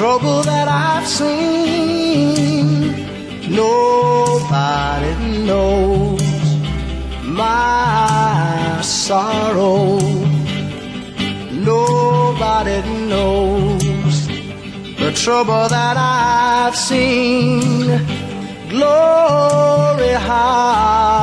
trouble 0.00 0.40
that 0.44 0.66
I've 0.66 1.06
seen. 1.06 2.66
Nobody 3.54 5.12
knows 5.44 6.22
my 7.22 8.80
sorrow. 8.80 9.98
Nobody 11.70 12.80
knows 13.10 14.16
the 15.02 15.12
trouble 15.14 15.68
that 15.68 15.96
I've 15.98 16.74
seen. 16.74 17.88
Glory, 18.70 20.14
hallelujah. 20.30 21.20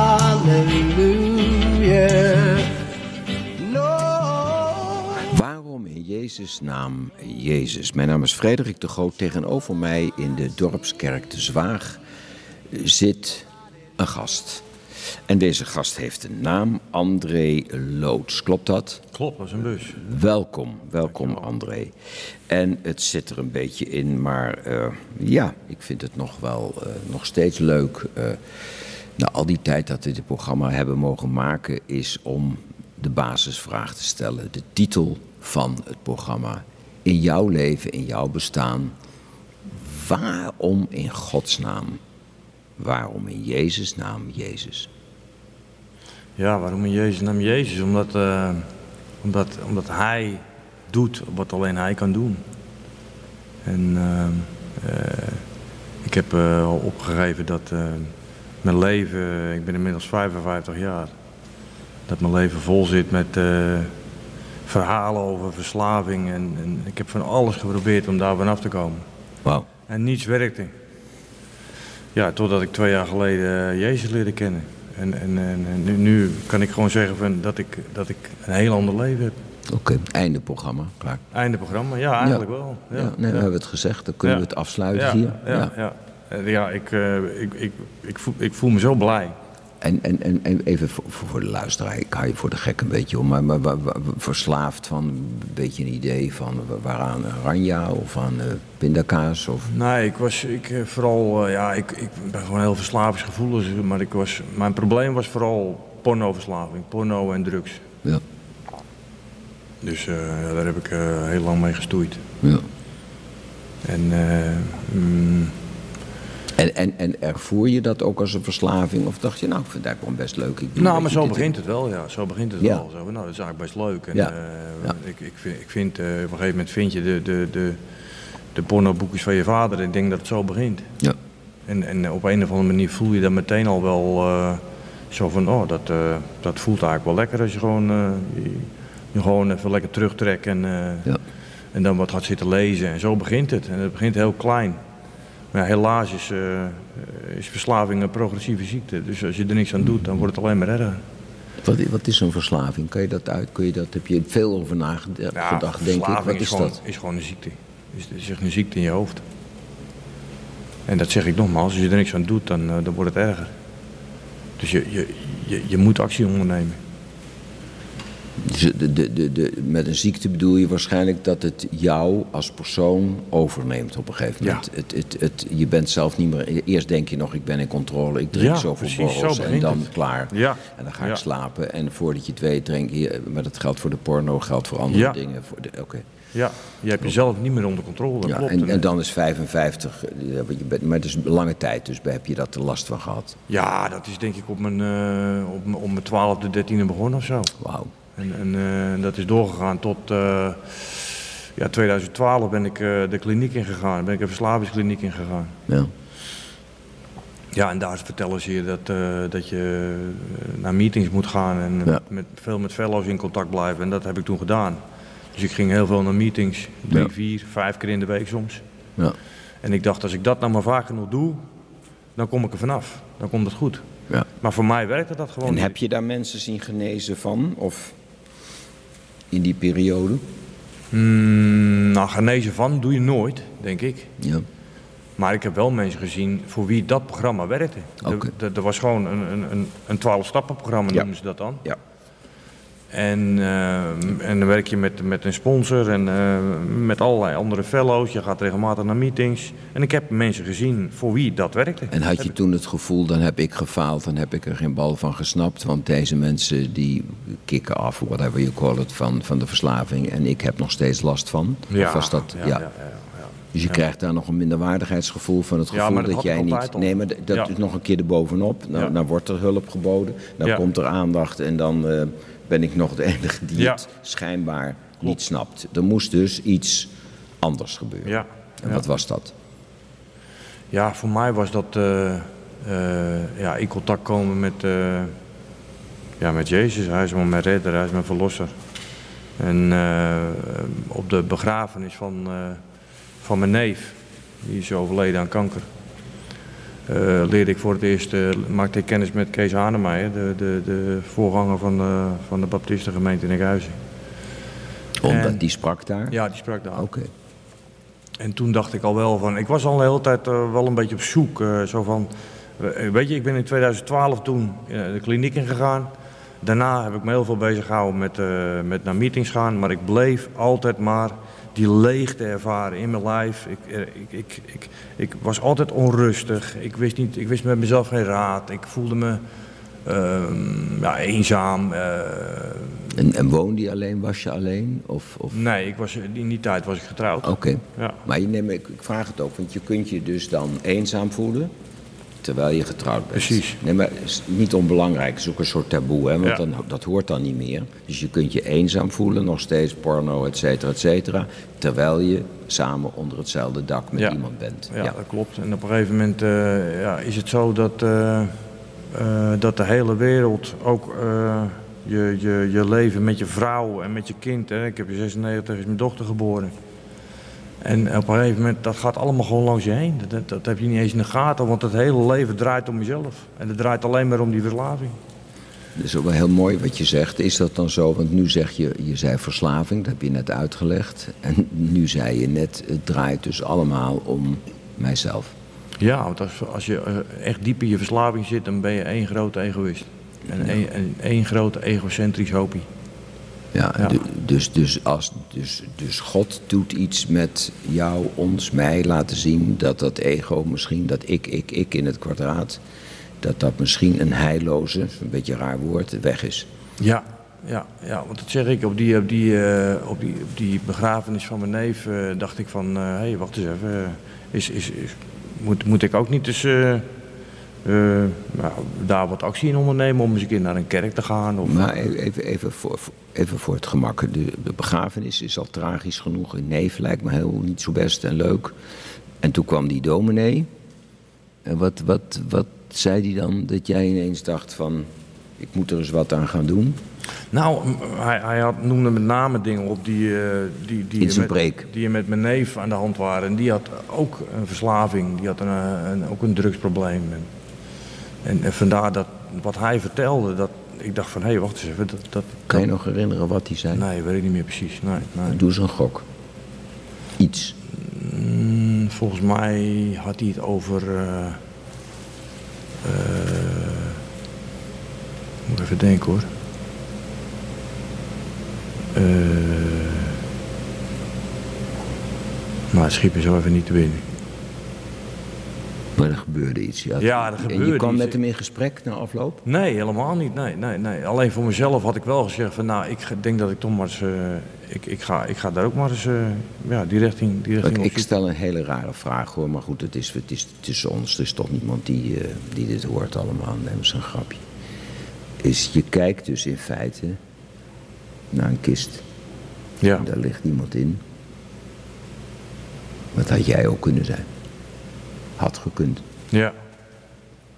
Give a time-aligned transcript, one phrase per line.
[6.28, 7.92] Jezus' naam Jezus?
[7.92, 9.18] Mijn naam is Frederik de Groot.
[9.18, 11.98] Tegenover mij in de dorpskerk de Zwaag
[12.84, 13.46] zit
[13.96, 14.62] een gast.
[15.26, 17.62] En deze gast heeft een naam, André
[17.98, 18.42] Loods.
[18.42, 19.00] Klopt dat?
[19.10, 19.94] Klopt, dat is een bus.
[20.18, 21.90] Welkom, welkom André.
[22.46, 26.74] En het zit er een beetje in, maar eh, ja, ik vind het nog wel
[26.82, 28.04] eh, nog steeds leuk.
[28.12, 28.24] eh,
[29.14, 32.58] na al die tijd dat we dit programma hebben mogen maken, is om
[32.94, 34.48] de basisvraag te stellen.
[34.50, 36.64] De titel van het programma.
[37.02, 38.92] In jouw leven, in jouw bestaan.
[40.06, 41.98] Waarom in Gods naam?
[42.76, 44.88] Waarom in Jezus' naam Jezus?
[46.34, 47.80] Ja, waarom in Jezus naam Jezus?
[47.80, 48.50] Omdat, eh,
[49.20, 50.40] omdat, omdat Hij
[50.90, 52.36] doet wat alleen Hij kan doen.
[53.64, 54.24] En eh,
[54.92, 55.32] eh,
[56.02, 57.72] ik heb al opgegeven dat
[58.60, 61.08] mijn leven, ik ben inmiddels 55 jaar,
[62.06, 63.36] dat mijn leven vol zit met
[64.68, 66.28] verhalen over verslaving.
[66.30, 68.98] En, en ik heb van alles geprobeerd om daar vanaf te komen.
[69.42, 69.66] Wauw.
[69.86, 70.66] En niets werkte.
[72.12, 74.64] Ja, totdat ik twee jaar geleden eh, Jezus leerde kennen.
[74.96, 78.16] En, en, en en nu, nu kan ik gewoon zeggen van dat, ik, dat ik
[78.44, 79.32] een heel ander leven heb.
[79.74, 81.18] Oké, einde programma, klaar.
[81.32, 82.76] Einde programma, ja, eigenlijk wel.
[82.90, 85.32] Ja, Ja, nee, we hebben het gezegd, dan kunnen we het afsluiten hier.
[85.46, 85.92] Ja, ja.
[86.44, 89.30] Ja, ik, eh, ik, ik, ik, voel, ik voel me zo blij.
[89.78, 92.88] En, en, en, en even voor, de luisteraar, ik hou je voor de gek een
[92.88, 97.24] beetje om, maar, maar, maar- maar verslaafd van een beetje een idee van wa- waaraan
[97.44, 98.46] ranja of aan eh,
[98.78, 99.64] pindakaas of...
[99.74, 104.00] Nee, ik was ik, eh, vooral, eh, ja, ik, ik ben gewoon heel verslavingsgevoelig, maar
[104.00, 107.80] ik was, mijn probleem was vooral pornoverslaving, porno en drugs.
[108.00, 108.18] Ja,
[109.80, 110.04] Dus
[110.54, 110.86] daar heb ik
[111.30, 112.16] heel lang mee gestoeid.
[112.40, 112.58] ja.
[113.86, 114.12] En
[114.92, 115.48] mm,
[116.58, 119.66] En, en, en ervoer je dat ook als een verslaving of dacht je, nou, ik
[119.70, 120.60] vind eigenlijk wel best leuk.
[120.60, 122.08] Ik Nou, maar zo begint het wel, ja.
[122.08, 122.68] Zo begint het Ja.
[122.74, 122.90] wel.
[122.92, 124.06] Zo, nou, dat is eigenlijk best leuk.
[124.06, 124.30] En, Ja.
[124.30, 124.36] eh,
[124.84, 124.94] Ja.
[125.04, 127.72] Ik, ik vind, ik vind eh, op een gegeven moment vind je de, de, de,
[128.52, 129.80] de pornoboekjes van je vader.
[129.80, 130.80] Ik denk dat het zo begint.
[130.96, 131.12] Ja,
[131.64, 134.52] En, en op een of andere manier voel je dat meteen al wel eh,
[135.08, 135.86] zo van, oh, dat,
[136.40, 137.86] dat voelt eigenlijk wel lekker als je gewoon,
[138.34, 138.56] je,
[139.12, 140.60] je gewoon even lekker terugtrekt en,
[141.04, 141.16] ja.
[141.72, 142.88] en dan wat gaat zitten lezen.
[142.88, 143.68] En zo begint het.
[143.68, 144.74] En het begint heel klein.
[145.50, 146.64] Maar ja, helaas is, eh,
[147.36, 149.04] is verslaving een progressieve ziekte.
[149.04, 150.98] Dus als je er niks aan doet, dan wordt het alleen maar erger.
[151.64, 152.88] Wat, wat is een verslaving?
[152.88, 153.48] Kan je dat uit?
[153.52, 156.18] Kun je dat, heb je veel over nagedacht, Ja, denk ik?
[156.24, 156.80] Wat is, is gewoon, dat?
[156.84, 157.48] is gewoon een ziekte.
[157.96, 159.20] Is, is echt een ziekte in je hoofd.
[160.84, 163.14] En dat zeg ik nogmaals, als je er niks aan doet, dan, eh, dan wordt
[163.14, 163.48] het erger.
[164.56, 165.08] Dus je, je,
[165.46, 166.74] je, je moet actie ondernemen.
[168.44, 172.50] Dus de, de, de, de, met een ziekte bedoel je waarschijnlijk dat het jou als
[172.50, 174.50] persoon overneemt op een gegeven Ja.
[174.52, 174.70] moment.
[174.74, 176.62] Het, het, het, je bent zelf niet meer.
[176.64, 179.60] Eerst denk je nog, ik ben in controle, ik drink Ja, zoveel borrels zo en
[179.60, 180.28] dan klaar.
[180.32, 180.56] Ja.
[180.76, 181.72] En dan ga ik slapen.
[181.72, 183.20] En voordat je het weet, drink je.
[183.32, 185.44] Maar dat geldt voor de porno, geldt voor andere dingen.
[185.44, 186.02] Voor de, oké.
[186.30, 186.50] Ja,
[186.80, 188.20] je hebt jezelf niet meer onder controle.
[188.20, 188.52] Dat Ja, klopt.
[188.52, 191.56] en, en dan is 55, eh, ja, want je bent, maar het is een lange
[191.56, 193.36] tijd, dus heb je dat er last van gehad.
[193.46, 194.74] Ja, dat is denk ik op mijn,
[195.46, 197.40] op mijn, op mijn 12e, 13e begonnen of zo.
[197.58, 197.86] Wauw.
[198.18, 198.54] En, en
[198.96, 200.48] eh, dat is doorgegaan tot eh,
[201.54, 204.04] ja, 2012 ben ik eh, de kliniek ingegaan.
[204.04, 205.48] Ben ik een verslavingskliniek ingegaan.
[205.64, 205.86] Ja.
[207.50, 209.94] Ja, en daar vertellen ze je dat, eh, dat je
[210.54, 212.00] naar meetings moet gaan en Ja.
[212.08, 213.82] met, veel met fellows in contact blijven.
[213.82, 214.76] En dat heb ik toen gedaan.
[215.34, 217.08] Dus ik ging heel veel naar meetings, drie, Ja.
[217.08, 218.62] vier, vijf keer in de week soms.
[218.94, 219.12] Ja.
[219.60, 221.34] En ik dacht, als ik dat nou maar vaak genoeg doe,
[222.14, 223.02] dan kom ik er vanaf.
[223.18, 223.80] Dan komt het goed.
[224.06, 224.24] ja.
[224.40, 225.62] Maar voor mij werkte dat gewoon En niet.
[225.62, 227.54] heb je daar mensen zien genezen van?
[227.56, 227.92] Of
[229.28, 230.14] in die periode?
[230.88, 234.06] Mm, nou, genezen van doe je nooit, denk ik.
[234.16, 234.38] Ja.
[235.14, 237.78] Maar ik heb wel mensen gezien voor wie dat programma werkte.
[238.04, 238.30] Er- Oké.
[238.38, 240.96] Er, er was gewoon een, een, een, een 12-stappen-programma, Ja.
[240.96, 241.58] noemen ze dat dan.
[241.62, 241.76] Ja.
[242.88, 246.36] En, eh, en dan werk je met, met een sponsor en eh,
[246.78, 248.12] met allerlei andere fellows.
[248.12, 249.52] Je gaat regelmatig naar meetings.
[249.72, 251.84] En ik heb mensen gezien voor wie dat werkte.
[251.90, 254.74] En had je toen het gevoel, dan heb ik gefaald, dan heb ik er geen
[254.74, 255.64] bal van gesnapt.
[255.64, 257.04] Want deze mensen die
[257.44, 260.10] kicken af, whatever you call it, van, van de verslaving.
[260.10, 261.56] En ik heb nog steeds last van.
[261.76, 263.26] of was dat, ja, ja, ja, ja, ja.
[263.50, 266.76] Dus je krijgt daar nog een minderwaardigheidsgevoel van het Ja, gevoel dat jij niet...
[266.78, 267.48] Nee, maar dat Ja.
[267.48, 268.64] is nog een keer erbovenop.
[268.68, 268.90] Nou, Ja.
[268.90, 270.54] nou wordt er hulp geboden, dan Ja.
[270.56, 272.02] komt er aandacht en dan eh,
[272.48, 273.72] ben ik nog de enige die Ja.
[273.72, 275.66] het schijnbaar niet snapt.
[275.72, 276.88] Er moest dus iets
[277.38, 278.08] anders gebeuren.
[278.10, 278.26] Ja,
[278.62, 279.32] En wat was dat?
[280.68, 285.02] Ja, voor mij was dat eh, eh, ja, in contact komen met, eh,
[286.18, 286.86] ja, met Jezus.
[286.86, 288.48] Hij is mijn redder, hij is mijn verlosser.
[289.36, 289.72] En
[290.88, 292.28] op de begrafenis van,
[293.20, 293.92] van mijn neef,
[294.40, 295.60] die is overleden aan kanker,
[297.28, 300.98] leerde ik voor het eerst, eh, maakte ik kennis met Kees Hanemeijer, de, de, de
[301.12, 303.72] voorganger van de, van de Baptistengemeente in Enkhuizen.
[305.02, 306.06] Omdat En- die sprak daar?
[306.10, 306.80] Ja, die sprak daar.
[306.80, 307.00] Oké.
[308.18, 310.66] En toen dacht ik al wel van, ik was al de hele tijd eh, wel
[310.66, 311.40] een beetje op zoek.
[311.40, 312.08] eh, zo van,
[312.60, 315.90] eh, weet je, ik ben in 2012 toen eh, de kliniek ingegaan.
[316.40, 318.26] Daarna heb ik me heel veel bezig gehouden met, eh,
[318.64, 319.58] met naar meetings gaan.
[319.58, 321.10] Maar ik bleef altijd maar
[321.58, 323.46] die leegte ervaren in mijn lijf.
[323.46, 326.56] Ik, eh, ik, ik, ik, ik was altijd onrustig.
[326.56, 328.50] Ik wist, niet, ik wist met mezelf geen raad.
[328.50, 329.16] Ik voelde me
[329.84, 331.72] ehm, ja, eenzaam.
[331.72, 332.00] eh,
[332.96, 334.00] En, en woonde je alleen?
[334.00, 334.82] Was je alleen?
[334.86, 335.34] Of, of...
[335.34, 337.28] nee, ik was, in die tijd was ik getrouwd.
[337.28, 337.58] Oké.
[337.78, 337.94] Ja.
[338.04, 341.12] Maar je neemt, ik, ik vraag het ook, want je kunt je dus dan eenzaam
[341.12, 341.50] voelen
[342.28, 343.10] terwijl je getrouwd bent.
[343.10, 343.56] Precies.
[343.60, 345.10] Nee, maar het is niet onbelangrijk.
[345.10, 346.36] Het is ook een soort taboe, hè, want Ja.
[346.36, 347.62] dan, dat hoort dan niet meer.
[347.86, 351.26] Dus je kunt je eenzaam voelen, nog steeds porno, et cetera, et cetera,
[351.58, 354.12] terwijl je samen onder hetzelfde dak met Ja.
[354.12, 354.70] iemand bent.
[354.74, 355.38] Ja, dat klopt.
[355.38, 359.64] En op een gegeven moment eh, ja, is het zo dat, eh, eh, dat de
[359.64, 360.94] hele wereld ook
[361.82, 364.48] je, je, je leven met je vrouw en met je kind.
[364.48, 364.66] Hè.
[364.66, 366.50] Ik heb in 96 is mijn dochter geboren.
[367.62, 369.94] En op een gegeven moment, dat gaat allemaal gewoon langs je heen.
[369.98, 372.68] Dat, dat, dat heb je niet eens in de gaten, want het hele leven draait
[372.68, 373.26] om jezelf.
[373.36, 374.90] En het draait alleen maar om die verslaving.
[375.74, 377.18] Dat is ook wel heel mooi wat je zegt.
[377.18, 377.94] Is dat dan zo?
[377.94, 381.08] Want nu zeg je, je zei verslaving, dat heb je net uitgelegd.
[381.20, 384.38] En nu zei je net, het draait dus allemaal om
[384.74, 385.34] mijzelf.
[385.78, 388.82] Ja, want als, als je eh, echt diep in je verslaving zit, dan ben je
[388.82, 389.84] één grote egoïst.
[390.28, 392.62] En één, één grote egocentrisch hopie.
[393.58, 393.86] Ja, Ja.
[393.88, 399.54] du- Dus, dus, als, dus, dus God doet iets met jou, ons, mij laten zien
[399.58, 402.60] dat dat ego misschien, dat ik, ik, ik in het kwadraat,
[403.20, 406.46] dat dat misschien een heilloze, een beetje een raar woord, weg is.
[406.80, 407.02] Ja,
[407.44, 408.64] ja, ja, want dat zeg ik.
[408.64, 412.38] Op die, op die, eh, op die, op die begrafenis van mijn neef eh, dacht
[412.38, 412.74] ik van...
[412.76, 413.84] Hé, hey, wacht eens even.
[413.84, 413.88] eh,
[414.30, 414.90] is, is, is,
[415.40, 416.46] moet, moet ik ook niet eens
[417.62, 417.72] eh,
[418.30, 418.52] nou,
[418.86, 420.04] daar wat actie in ondernemen...
[420.04, 421.38] om eens een keer naar een kerk te gaan?
[421.38, 422.78] Of, Maar e- even, even, voor,
[423.12, 424.00] even voor het gemak.
[424.12, 426.34] De, de begrafenis is al tragisch genoeg.
[426.34, 428.52] Een neef lijkt me heel niet zo best en leuk.
[429.20, 430.46] En toen kwam die dominee.
[431.42, 434.84] En wat, wat, wat zei die dan dat jij ineens dacht van...
[435.36, 436.74] ik moet er eens wat aan gaan doen?
[437.30, 437.62] Nou,
[437.96, 440.30] hij, hij had, noemde met name dingen op die, eh,
[440.66, 441.66] die, die, In zijn met, preek.
[441.70, 443.28] die met mijn neef aan de hand waren.
[443.28, 447.02] En die had ook een verslaving, die had een, een, ook een drugsprobleem.
[448.22, 449.06] En, en, vandaar dat
[449.42, 451.86] wat hij vertelde, dat ik dacht van, hé, hey, wacht eens even.
[451.86, 453.78] Dat, dat, Kan je nog herinneren wat hij zei?
[453.78, 454.80] Nee, weet ik niet meer precies.
[454.82, 455.36] Nee, nee.
[455.36, 456.02] Doe eens een gok.
[457.16, 457.54] Iets.
[458.14, 460.96] Mm, volgens mij had hij het over.
[460.96, 461.26] eh
[462.84, 462.90] eh,
[465.46, 466.22] moet even denken hoor.
[468.92, 469.02] Eh
[472.70, 474.00] nou, het schiep is zo even niet te winnen.
[475.98, 476.82] Maar er gebeurde iets.
[476.84, 478.02] Ja, Ja, er En je gebeurde kwam iets.
[478.04, 479.40] met hem in gesprek na afloop?
[479.42, 480.34] Nee, helemaal niet.
[480.34, 481.06] Nee, nee, nee.
[481.06, 483.86] Alleen voor mezelf had ik wel gezegd van nou, ik denk dat ik toch maar
[483.86, 484.00] eens.
[484.02, 484.34] eh,
[484.66, 486.26] ik, ik, ga, ik ga daar ook maar eens eh,
[486.68, 489.94] ja, die richting, die richting ik stel een hele rare vraag hoor, maar goed, het
[489.94, 491.14] is, het is tussen ons.
[491.14, 493.56] Er is toch niemand die, eh, die dit hoort allemaal.
[493.64, 494.38] Neem eens een grapje.
[495.42, 497.06] Is, je kijkt dus in feite
[498.30, 499.02] naar een kist.
[499.78, 500.00] Ja.
[500.04, 500.98] Daar ligt niemand in.
[503.14, 504.24] Wat had jij ook kunnen zijn?
[505.38, 506.52] Had gekund, ja.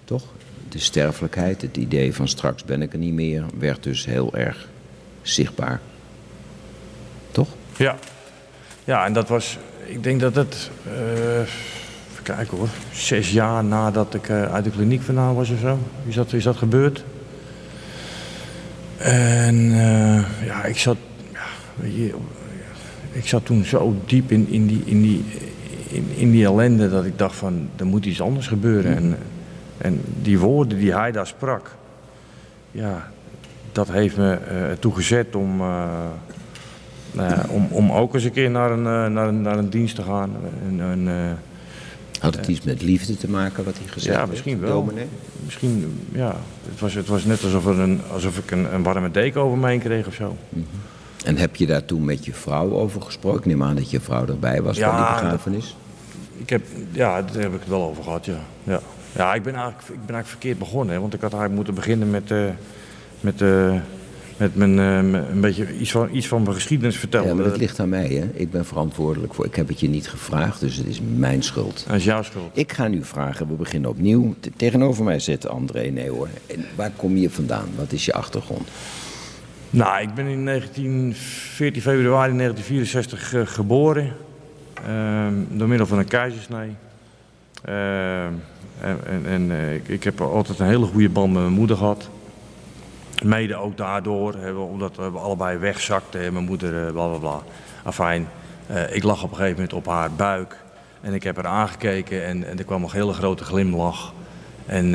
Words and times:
toch? 0.05 0.23
De 0.69 0.79
sterfelijkheid, 0.79 1.63
het 1.63 1.77
idee 1.77 2.15
van 2.15 2.29
straks 2.29 2.65
ben 2.65 2.83
ik 2.83 2.93
er 2.93 2.99
niet 2.99 3.13
meer, 3.13 3.45
werd 3.59 3.83
dus 3.83 4.05
heel 4.05 4.35
erg 4.35 4.69
zichtbaar. 5.23 5.81
Toch? 7.31 7.49
Ja. 7.77 7.97
Ja, 8.85 9.05
en 9.05 9.13
dat 9.13 9.29
was, 9.29 9.59
ik 9.85 10.03
denk 10.03 10.21
dat 10.21 10.35
het, 10.35 10.71
eh, 10.87 11.41
even 11.41 12.23
kijken 12.23 12.57
hoor, 12.57 12.69
zes 12.93 13.31
jaar 13.31 13.65
nadat 13.65 14.15
ik 14.15 14.29
eh, 14.29 14.53
uit 14.53 14.65
de 14.65 14.71
kliniek 14.71 15.03
vandaan 15.03 15.35
was 15.35 15.51
of 15.51 15.59
zo, 15.59 15.79
is 16.07 16.15
dat, 16.15 16.33
is 16.33 16.45
dat 16.45 16.57
gebeurd. 16.57 17.05
En 18.97 19.55
eh, 19.73 20.47
ja, 20.47 20.65
ik 20.65 20.79
zat, 20.79 20.97
ja, 21.33 21.47
weet 21.75 21.95
je, 21.95 22.15
ik 23.13 23.27
zat 23.27 23.45
toen 23.45 23.65
zo 23.65 23.97
diep 24.07 24.31
in, 24.31 24.49
in, 24.49 24.67
die, 24.67 24.83
in, 24.85 25.03
die, 25.03 25.25
in, 25.91 26.07
in 26.17 26.31
die 26.31 26.45
ellende 26.45 26.91
dat 26.91 27.05
ik 27.05 27.19
dacht 27.19 27.37
van, 27.37 27.69
er 27.77 27.87
moet 27.87 28.05
iets 28.05 28.21
anders 28.21 28.47
gebeuren. 28.49 28.97
En, 28.97 29.17
en 29.79 30.01
die 30.23 30.39
woorden 30.39 30.79
die 30.79 30.95
hij 30.95 31.13
daar 31.13 31.27
sprak, 31.27 31.77
ja, 32.71 33.09
dat 33.73 33.91
heeft 33.91 34.17
me 34.17 34.33
eh, 34.33 34.63
ertoe 34.63 34.95
gezet 34.95 35.37
om, 35.37 35.61
eh, 35.61 35.89
nou 37.13 37.29
ja, 37.31 37.45
om, 37.49 37.67
om 37.71 37.93
ook 37.93 38.15
eens 38.15 38.25
een 38.25 38.33
keer 38.33 38.51
naar 38.51 38.71
een, 38.71 38.87
eh, 38.87 39.07
naar 39.07 39.29
een, 39.29 39.43
naar 39.43 39.59
een 39.59 39.71
dienst 39.71 39.95
te 39.95 40.03
gaan. 40.03 40.31
Eh, 40.79 41.31
Had 42.21 42.37
het 42.37 42.47
iets 42.47 42.63
met 42.63 42.83
liefde 42.83 43.17
te 43.17 43.31
maken 43.31 43.65
wat 43.65 43.79
hij 43.79 43.87
gezegd 43.87 44.15
ja, 44.15 44.19
heeft, 44.19 44.31
misschien 44.31 44.61
de 44.61 44.67
wel. 44.67 44.85
dominee? 44.85 45.07
Misschien, 45.45 46.01
ja. 46.13 46.37
Het 46.71 46.81
was, 46.81 46.95
het 46.95 47.07
was 47.09 47.25
net 47.25 47.45
alsof, 47.45 47.67
er 47.67 47.79
een, 47.79 48.01
alsof 48.13 48.39
ik 48.39 48.51
een, 48.51 48.75
een 48.75 48.83
warme 48.83 49.11
deken 49.11 49.41
over 49.41 49.59
me 49.59 49.69
heen 49.69 49.81
kreeg 49.81 50.07
of 50.07 50.15
zo. 50.15 50.37
En 51.25 51.37
heb 51.37 51.57
je 51.57 51.67
daar 51.67 51.85
toen 51.85 52.05
met 52.05 52.25
je 52.25 52.33
vrouw 52.33 52.71
over 52.73 53.03
gesproken? 53.03 53.39
Ik 53.41 53.47
neem 53.47 53.63
aan 53.63 53.75
dat 53.75 53.91
je 53.91 54.01
vrouw 54.01 54.27
erbij 54.27 54.63
was 54.63 54.77
Ja, 54.77 54.91
bij 54.91 55.05
die 55.05 55.23
begrafenis. 55.23 55.77
Ik 56.41 56.51
heb, 56.51 56.63
ja, 56.93 57.23
daar 57.23 57.43
heb 57.43 57.55
ik 57.55 57.61
het 57.61 57.69
wel 57.69 57.83
over 57.83 58.03
gehad, 58.03 58.25
ja. 58.27 58.41
Ja, 58.65 58.81
ja 59.15 59.35
ik, 59.35 59.43
ben 59.43 59.55
eigenlijk, 59.55 59.83
ik 59.83 59.89
ben 59.89 60.15
eigenlijk 60.15 60.27
verkeerd 60.27 60.59
begonnen. 60.59 60.95
Hè, 60.95 61.01
want 61.01 61.15
ik 61.15 61.21
had 61.21 61.33
eigenlijk 61.33 61.55
moeten 61.55 61.75
beginnen 61.75 62.11
met, 62.11 62.31
eh, 62.31 62.45
met, 63.21 63.41
eh, 63.43 63.75
met 64.37 64.57
mijn, 64.57 64.79
eh, 64.79 65.21
een 65.31 65.41
beetje 65.41 65.79
iets 65.79 65.91
van, 65.91 66.09
iets 66.13 66.29
van 66.29 66.43
mijn 66.43 66.55
geschiedenis 66.55 66.97
vertellen. 66.97 67.29
Ja, 67.29 67.35
maar 67.35 67.45
dat 67.45 67.57
ligt 67.57 67.81
aan 67.81 67.89
mij, 67.89 68.09
hè. 68.09 68.31
Ik 68.33 68.51
ben 68.51 68.65
verantwoordelijk 68.65 69.35
voor. 69.35 69.45
Ik 69.45 69.55
heb 69.55 69.69
het 69.69 69.81
je 69.81 69.89
niet 69.89 70.09
gevraagd, 70.09 70.61
dus 70.61 70.77
het 70.77 70.87
is 70.87 71.01
mijn 71.17 71.43
schuld. 71.43 71.85
Dat 71.87 71.97
is 71.97 72.05
jouw 72.05 72.23
schuld. 72.23 72.51
Ik 72.53 72.73
ga 72.73 72.89
nu 72.89 73.05
vragen, 73.05 73.49
we 73.49 73.55
beginnen 73.55 73.91
opnieuw. 73.91 74.35
Te- 74.41 74.51
tegenover 74.57 75.05
mij 75.05 75.19
zit 75.19 75.49
André 75.49 75.83
Neeuwer. 75.83 76.29
En 76.47 76.65
waar 76.75 76.91
kom 76.97 77.17
je 77.17 77.31
vandaan? 77.31 77.69
Wat 77.77 77.93
is 77.93 78.05
je 78.05 78.13
achtergrond? 78.13 78.69
Nou, 79.71 80.03
ik 80.03 80.15
ben 80.15 80.27
in 80.27 80.43
19, 80.45 81.15
14 81.15 81.83
februari 81.83 82.37
1964 82.37 83.35
eh, 83.35 83.41
geboren. 83.45 84.13
Ehm, 84.87 85.35
door 85.49 85.69
middel 85.69 85.87
van 85.87 85.99
een 85.99 86.09
keizersnee. 86.09 86.77
Ehm, 87.65 88.33
en 88.81 89.27
en, 89.27 89.51
eh, 89.51 89.75
ik, 89.75 90.05
heb 90.05 90.21
altijd 90.21 90.59
een 90.59 90.67
hele 90.67 90.87
goede 90.87 91.09
band 91.09 91.33
met 91.33 91.43
mijn 91.43 91.55
moeder 91.55 91.77
gehad. 91.77 92.09
Mede 93.25 93.57
ook 93.57 93.77
daardoor, 93.77 94.35
omdat 94.71 94.97
we 94.97 95.03
allebei 95.03 95.59
wegzakten. 95.59 96.21
en 96.21 96.33
Mijn 96.33 96.45
moeder, 96.45 96.87
eh, 96.87 96.93
bla 96.93 97.07
bla 97.07 97.19
bla. 97.19 97.41
Afijn, 97.83 98.29
eh, 98.67 98.95
ik 98.97 99.03
lag 99.03 99.23
op 99.23 99.31
een 99.31 99.37
gegeven 99.37 99.55
moment 99.55 99.73
op 99.73 99.87
haar 99.87 100.13
buik. 100.13 100.57
En 101.01 101.15
ik 101.15 101.23
heb 101.23 101.37
haar 101.37 101.47
aangekeken 101.47 102.25
en, 102.25 102.59
er 102.59 102.65
kwam 102.65 102.83
een 102.83 102.91
hele 102.91 103.13
grote 103.13 103.45
glimlach. 103.45 104.13
En 104.67 104.95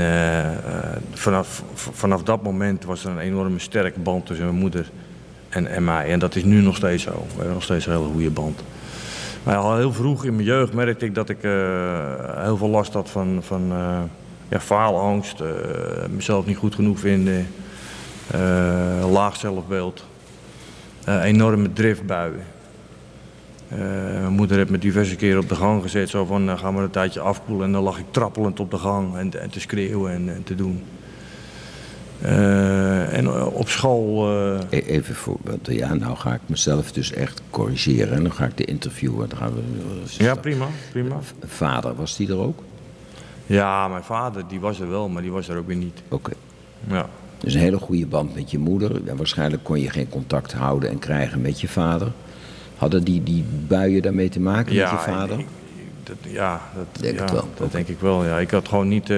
vanaf, 1.13 1.63
vanaf 1.73 2.23
dat 2.23 2.43
moment 2.43 2.83
was 2.83 3.05
er 3.05 3.11
een 3.11 3.19
enorme 3.19 3.59
sterke 3.59 3.99
band 3.99 4.25
tussen 4.25 4.45
mijn 4.45 4.59
moeder 4.59 4.89
en, 5.49 5.67
en 5.67 5.83
mij. 5.83 6.11
En 6.11 6.19
dat 6.19 6.35
is 6.35 6.43
nu 6.43 6.61
nog 6.61 6.75
steeds 6.75 7.03
zo. 7.03 7.11
We 7.11 7.35
hebben 7.35 7.53
nog 7.53 7.63
steeds 7.63 7.85
een 7.85 7.93
hele 7.93 8.11
goede 8.13 8.29
band. 8.29 8.61
Maar 9.45 9.57
al 9.57 9.77
heel 9.77 9.93
vroeg 9.93 10.25
in 10.25 10.35
mijn 10.35 10.47
jeugd 10.47 10.73
merkte 10.73 11.05
ik 11.05 11.15
dat 11.15 11.29
ik 11.29 11.43
eh, 11.43 11.51
heel 12.35 12.57
veel 12.57 12.69
last 12.69 12.93
had 12.93 13.09
van, 13.09 13.39
van 13.41 13.71
eh, 13.71 14.01
ja, 14.49 14.59
faalangst, 14.59 15.39
eh, 15.39 15.49
mezelf 16.09 16.45
niet 16.45 16.57
goed 16.57 16.75
genoeg 16.75 16.99
vinden, 16.99 17.47
laag 19.11 19.35
zelfbeeld, 19.35 20.05
enorme 21.05 21.73
driftbuien. 21.73 22.43
Mijn 23.67 24.33
moeder 24.33 24.57
heeft 24.57 24.69
me 24.69 24.77
diverse 24.77 25.15
keren 25.15 25.41
op 25.41 25.49
de 25.49 25.55
gang 25.55 25.81
gezet, 25.81 26.09
zo 26.09 26.25
van 26.25 26.49
uh, 26.49 26.57
ga 26.57 26.67
een 26.67 26.89
tijdje 26.89 27.19
afkoelen. 27.19 27.65
En 27.65 27.71
dan 27.71 27.83
lag 27.83 27.99
ik 27.99 28.05
trappelend 28.11 28.59
op 28.59 28.71
de 28.71 28.77
gang 28.77 29.15
en, 29.15 29.41
en 29.41 29.49
te 29.49 29.59
schreeuwen 29.59 30.11
en, 30.11 30.29
en 30.29 30.43
te 30.43 30.55
doen. 30.55 30.83
Eh, 32.21 32.74
en 33.15 33.25
eh, 33.25 33.45
op 33.55 33.69
school... 33.69 34.27
eh, 34.29 34.59
E- 34.69 34.77
Even 34.85 35.15
voor, 35.15 35.37
want 35.43 35.67
ja, 35.69 35.93
nou 35.93 36.15
ga 36.15 36.33
ik 36.33 36.39
mezelf 36.45 36.91
dus 36.91 37.11
echt 37.13 37.41
corrigeren. 37.49 38.13
En 38.13 38.23
dan 38.23 38.31
ga 38.31 38.45
ik 38.45 38.57
de 38.57 38.65
interviewen. 38.65 39.29
Dan 39.29 39.37
gaan 39.37 39.53
we, 39.53 39.61
ja, 40.23 40.35
prima, 40.35 40.67
prima. 40.91 41.15
Vader, 41.45 41.95
was 41.95 42.15
die 42.15 42.27
er 42.29 42.37
ook? 42.37 42.59
Ja, 43.45 43.87
mijn 43.87 44.03
vader 44.03 44.43
die 44.47 44.59
was 44.59 44.79
er 44.79 44.89
wel, 44.89 45.09
maar 45.09 45.21
die 45.21 45.31
was 45.31 45.47
er 45.47 45.57
ook 45.57 45.67
weer 45.67 45.75
niet. 45.75 46.01
Oké. 46.09 46.31
Ja. 46.87 47.09
Dus 47.39 47.53
een 47.53 47.59
hele 47.59 47.77
goede 47.77 48.05
band 48.05 48.35
met 48.35 48.51
je 48.51 48.57
moeder. 48.59 49.07
En 49.07 49.17
waarschijnlijk 49.17 49.63
kon 49.63 49.79
je 49.81 49.89
geen 49.89 50.09
contact 50.09 50.53
houden 50.53 50.89
en 50.89 50.99
krijgen 50.99 51.41
met 51.41 51.61
je 51.61 51.67
vader. 51.67 52.11
Hadden 52.77 53.03
die, 53.03 53.23
die 53.23 53.43
buien 53.67 54.01
daarmee 54.01 54.29
te 54.29 54.39
maken 54.39 54.75
met 54.75 54.89
je 54.89 54.97
vader? 54.97 55.37
Dat, 56.05 56.15
ja, 56.21 56.61
dat, 56.75 57.01
Denk 57.03 57.19
ja, 57.19 57.33
wel. 57.33 57.47
dat 57.57 57.71
denk 57.71 57.87
ik 57.87 57.99
wel. 57.99 58.25
Ja. 58.25 58.39
Ik 58.39 58.51
had 58.51 58.67
gewoon 58.67 58.87
niet, 58.87 59.09
eh, 59.09 59.17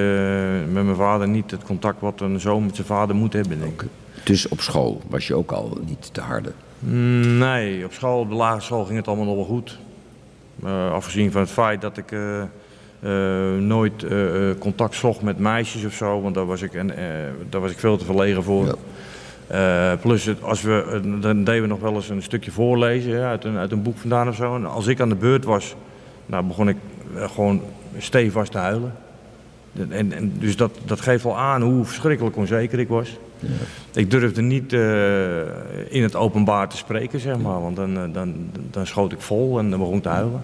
met 0.72 0.84
mijn 0.84 0.96
vader 0.96 1.28
niet 1.28 1.52
het 1.52 1.64
contact 1.64 2.02
wat 2.02 2.22
een 2.22 2.40
zoon 2.40 2.66
met 2.66 2.76
zijn 2.76 2.88
vader 2.88 3.16
moet 3.16 3.34
hebben, 3.34 3.60
denk 3.60 3.82
ik. 3.82 3.90
Dus 4.24 4.48
op 4.48 4.62
school 4.62 5.02
was 5.08 5.28
je 5.28 5.36
ook 5.36 5.52
al 5.52 5.78
niet 5.86 6.14
te 6.14 6.22
harde. 6.22 6.52
Mm, 6.80 7.38
Nee, 7.38 7.86
op 7.86 7.94
school, 7.94 8.20
op 8.20 8.30
de 8.30 8.36
lagere 8.36 8.62
school 8.62 8.86
ging 8.86 8.98
het 8.98 9.08
allemaal 9.08 9.26
nog 9.26 9.36
wel 9.36 9.46
goed. 9.46 9.80
Eh, 10.64 10.92
afgezien 10.92 11.32
van 11.32 11.42
het 11.42 11.50
feit 11.50 11.82
dat 11.82 11.98
ik 11.98 12.12
eh, 12.12 12.44
nooit 13.60 14.06
contact 14.60 14.96
zocht 14.96 15.22
met 15.22 15.40
meisjes 15.40 15.86
of 15.86 15.94
zo, 15.94 16.22
want 16.22 16.36
daar 16.36 16.46
was 16.46 16.62
ik, 16.62 16.74
en, 16.74 16.92
daar 17.50 17.62
was 17.62 17.72
ik 17.72 17.80
veel 17.80 17.98
te 17.98 18.06
verlegen 18.06 18.44
voor. 18.44 18.66
Ja. 19.50 19.96
Plus, 19.96 20.26
het, 20.26 20.44
als 20.44 20.62
we, 20.62 21.00
dan 21.22 21.44
deden 21.44 21.62
we 21.62 21.68
nog 21.68 21.80
wel 21.80 21.94
eens 21.94 22.10
een 22.10 22.24
stukje 22.24 22.52
voorlezen 22.52 23.12
ja, 23.12 23.30
uit, 23.30 23.44
een, 23.44 23.58
uit 23.58 23.72
een 23.72 23.82
boek 23.82 23.98
vandaan 23.98 24.28
of 24.28 24.36
zo. 24.36 24.56
En 24.56 24.66
als 24.66 24.88
ik 24.88 25.02
aan 25.02 25.10
de 25.10 25.16
beurt 25.16 25.46
was, 25.46 25.76
nou, 26.28 26.44
begon 26.44 26.70
ik 26.70 26.78
eh, 27.16 27.30
gewoon 27.30 27.62
stevast 27.98 28.52
te 28.52 28.58
huilen. 28.58 28.94
En, 29.90 30.12
en, 30.12 30.34
dus 30.40 30.56
dat, 30.56 30.72
dat 30.86 31.02
geeft 31.02 31.24
wel 31.24 31.38
aan 31.38 31.62
hoe 31.62 31.86
verschrikkelijk 31.86 32.36
onzeker 32.36 32.80
ik 32.80 32.88
was. 32.88 33.18
Ik 33.94 34.12
durfde 34.12 34.42
niet 34.42 34.74
eh, 34.74 35.92
in 35.94 36.04
het 36.04 36.16
openbaar 36.16 36.70
te 36.70 36.78
spreken, 36.78 37.20
zeg 37.20 37.38
maar. 37.38 37.62
Want 37.62 37.76
dan, 37.76 37.98
eh, 37.98 38.04
dan, 38.14 38.36
dan 38.72 38.88
schoot 38.88 39.12
ik 39.12 39.22
vol 39.22 39.60
en 39.60 39.70
dan 39.70 39.80
begon 39.80 39.96
ik 39.96 40.04
te 40.04 40.10
huilen. 40.10 40.42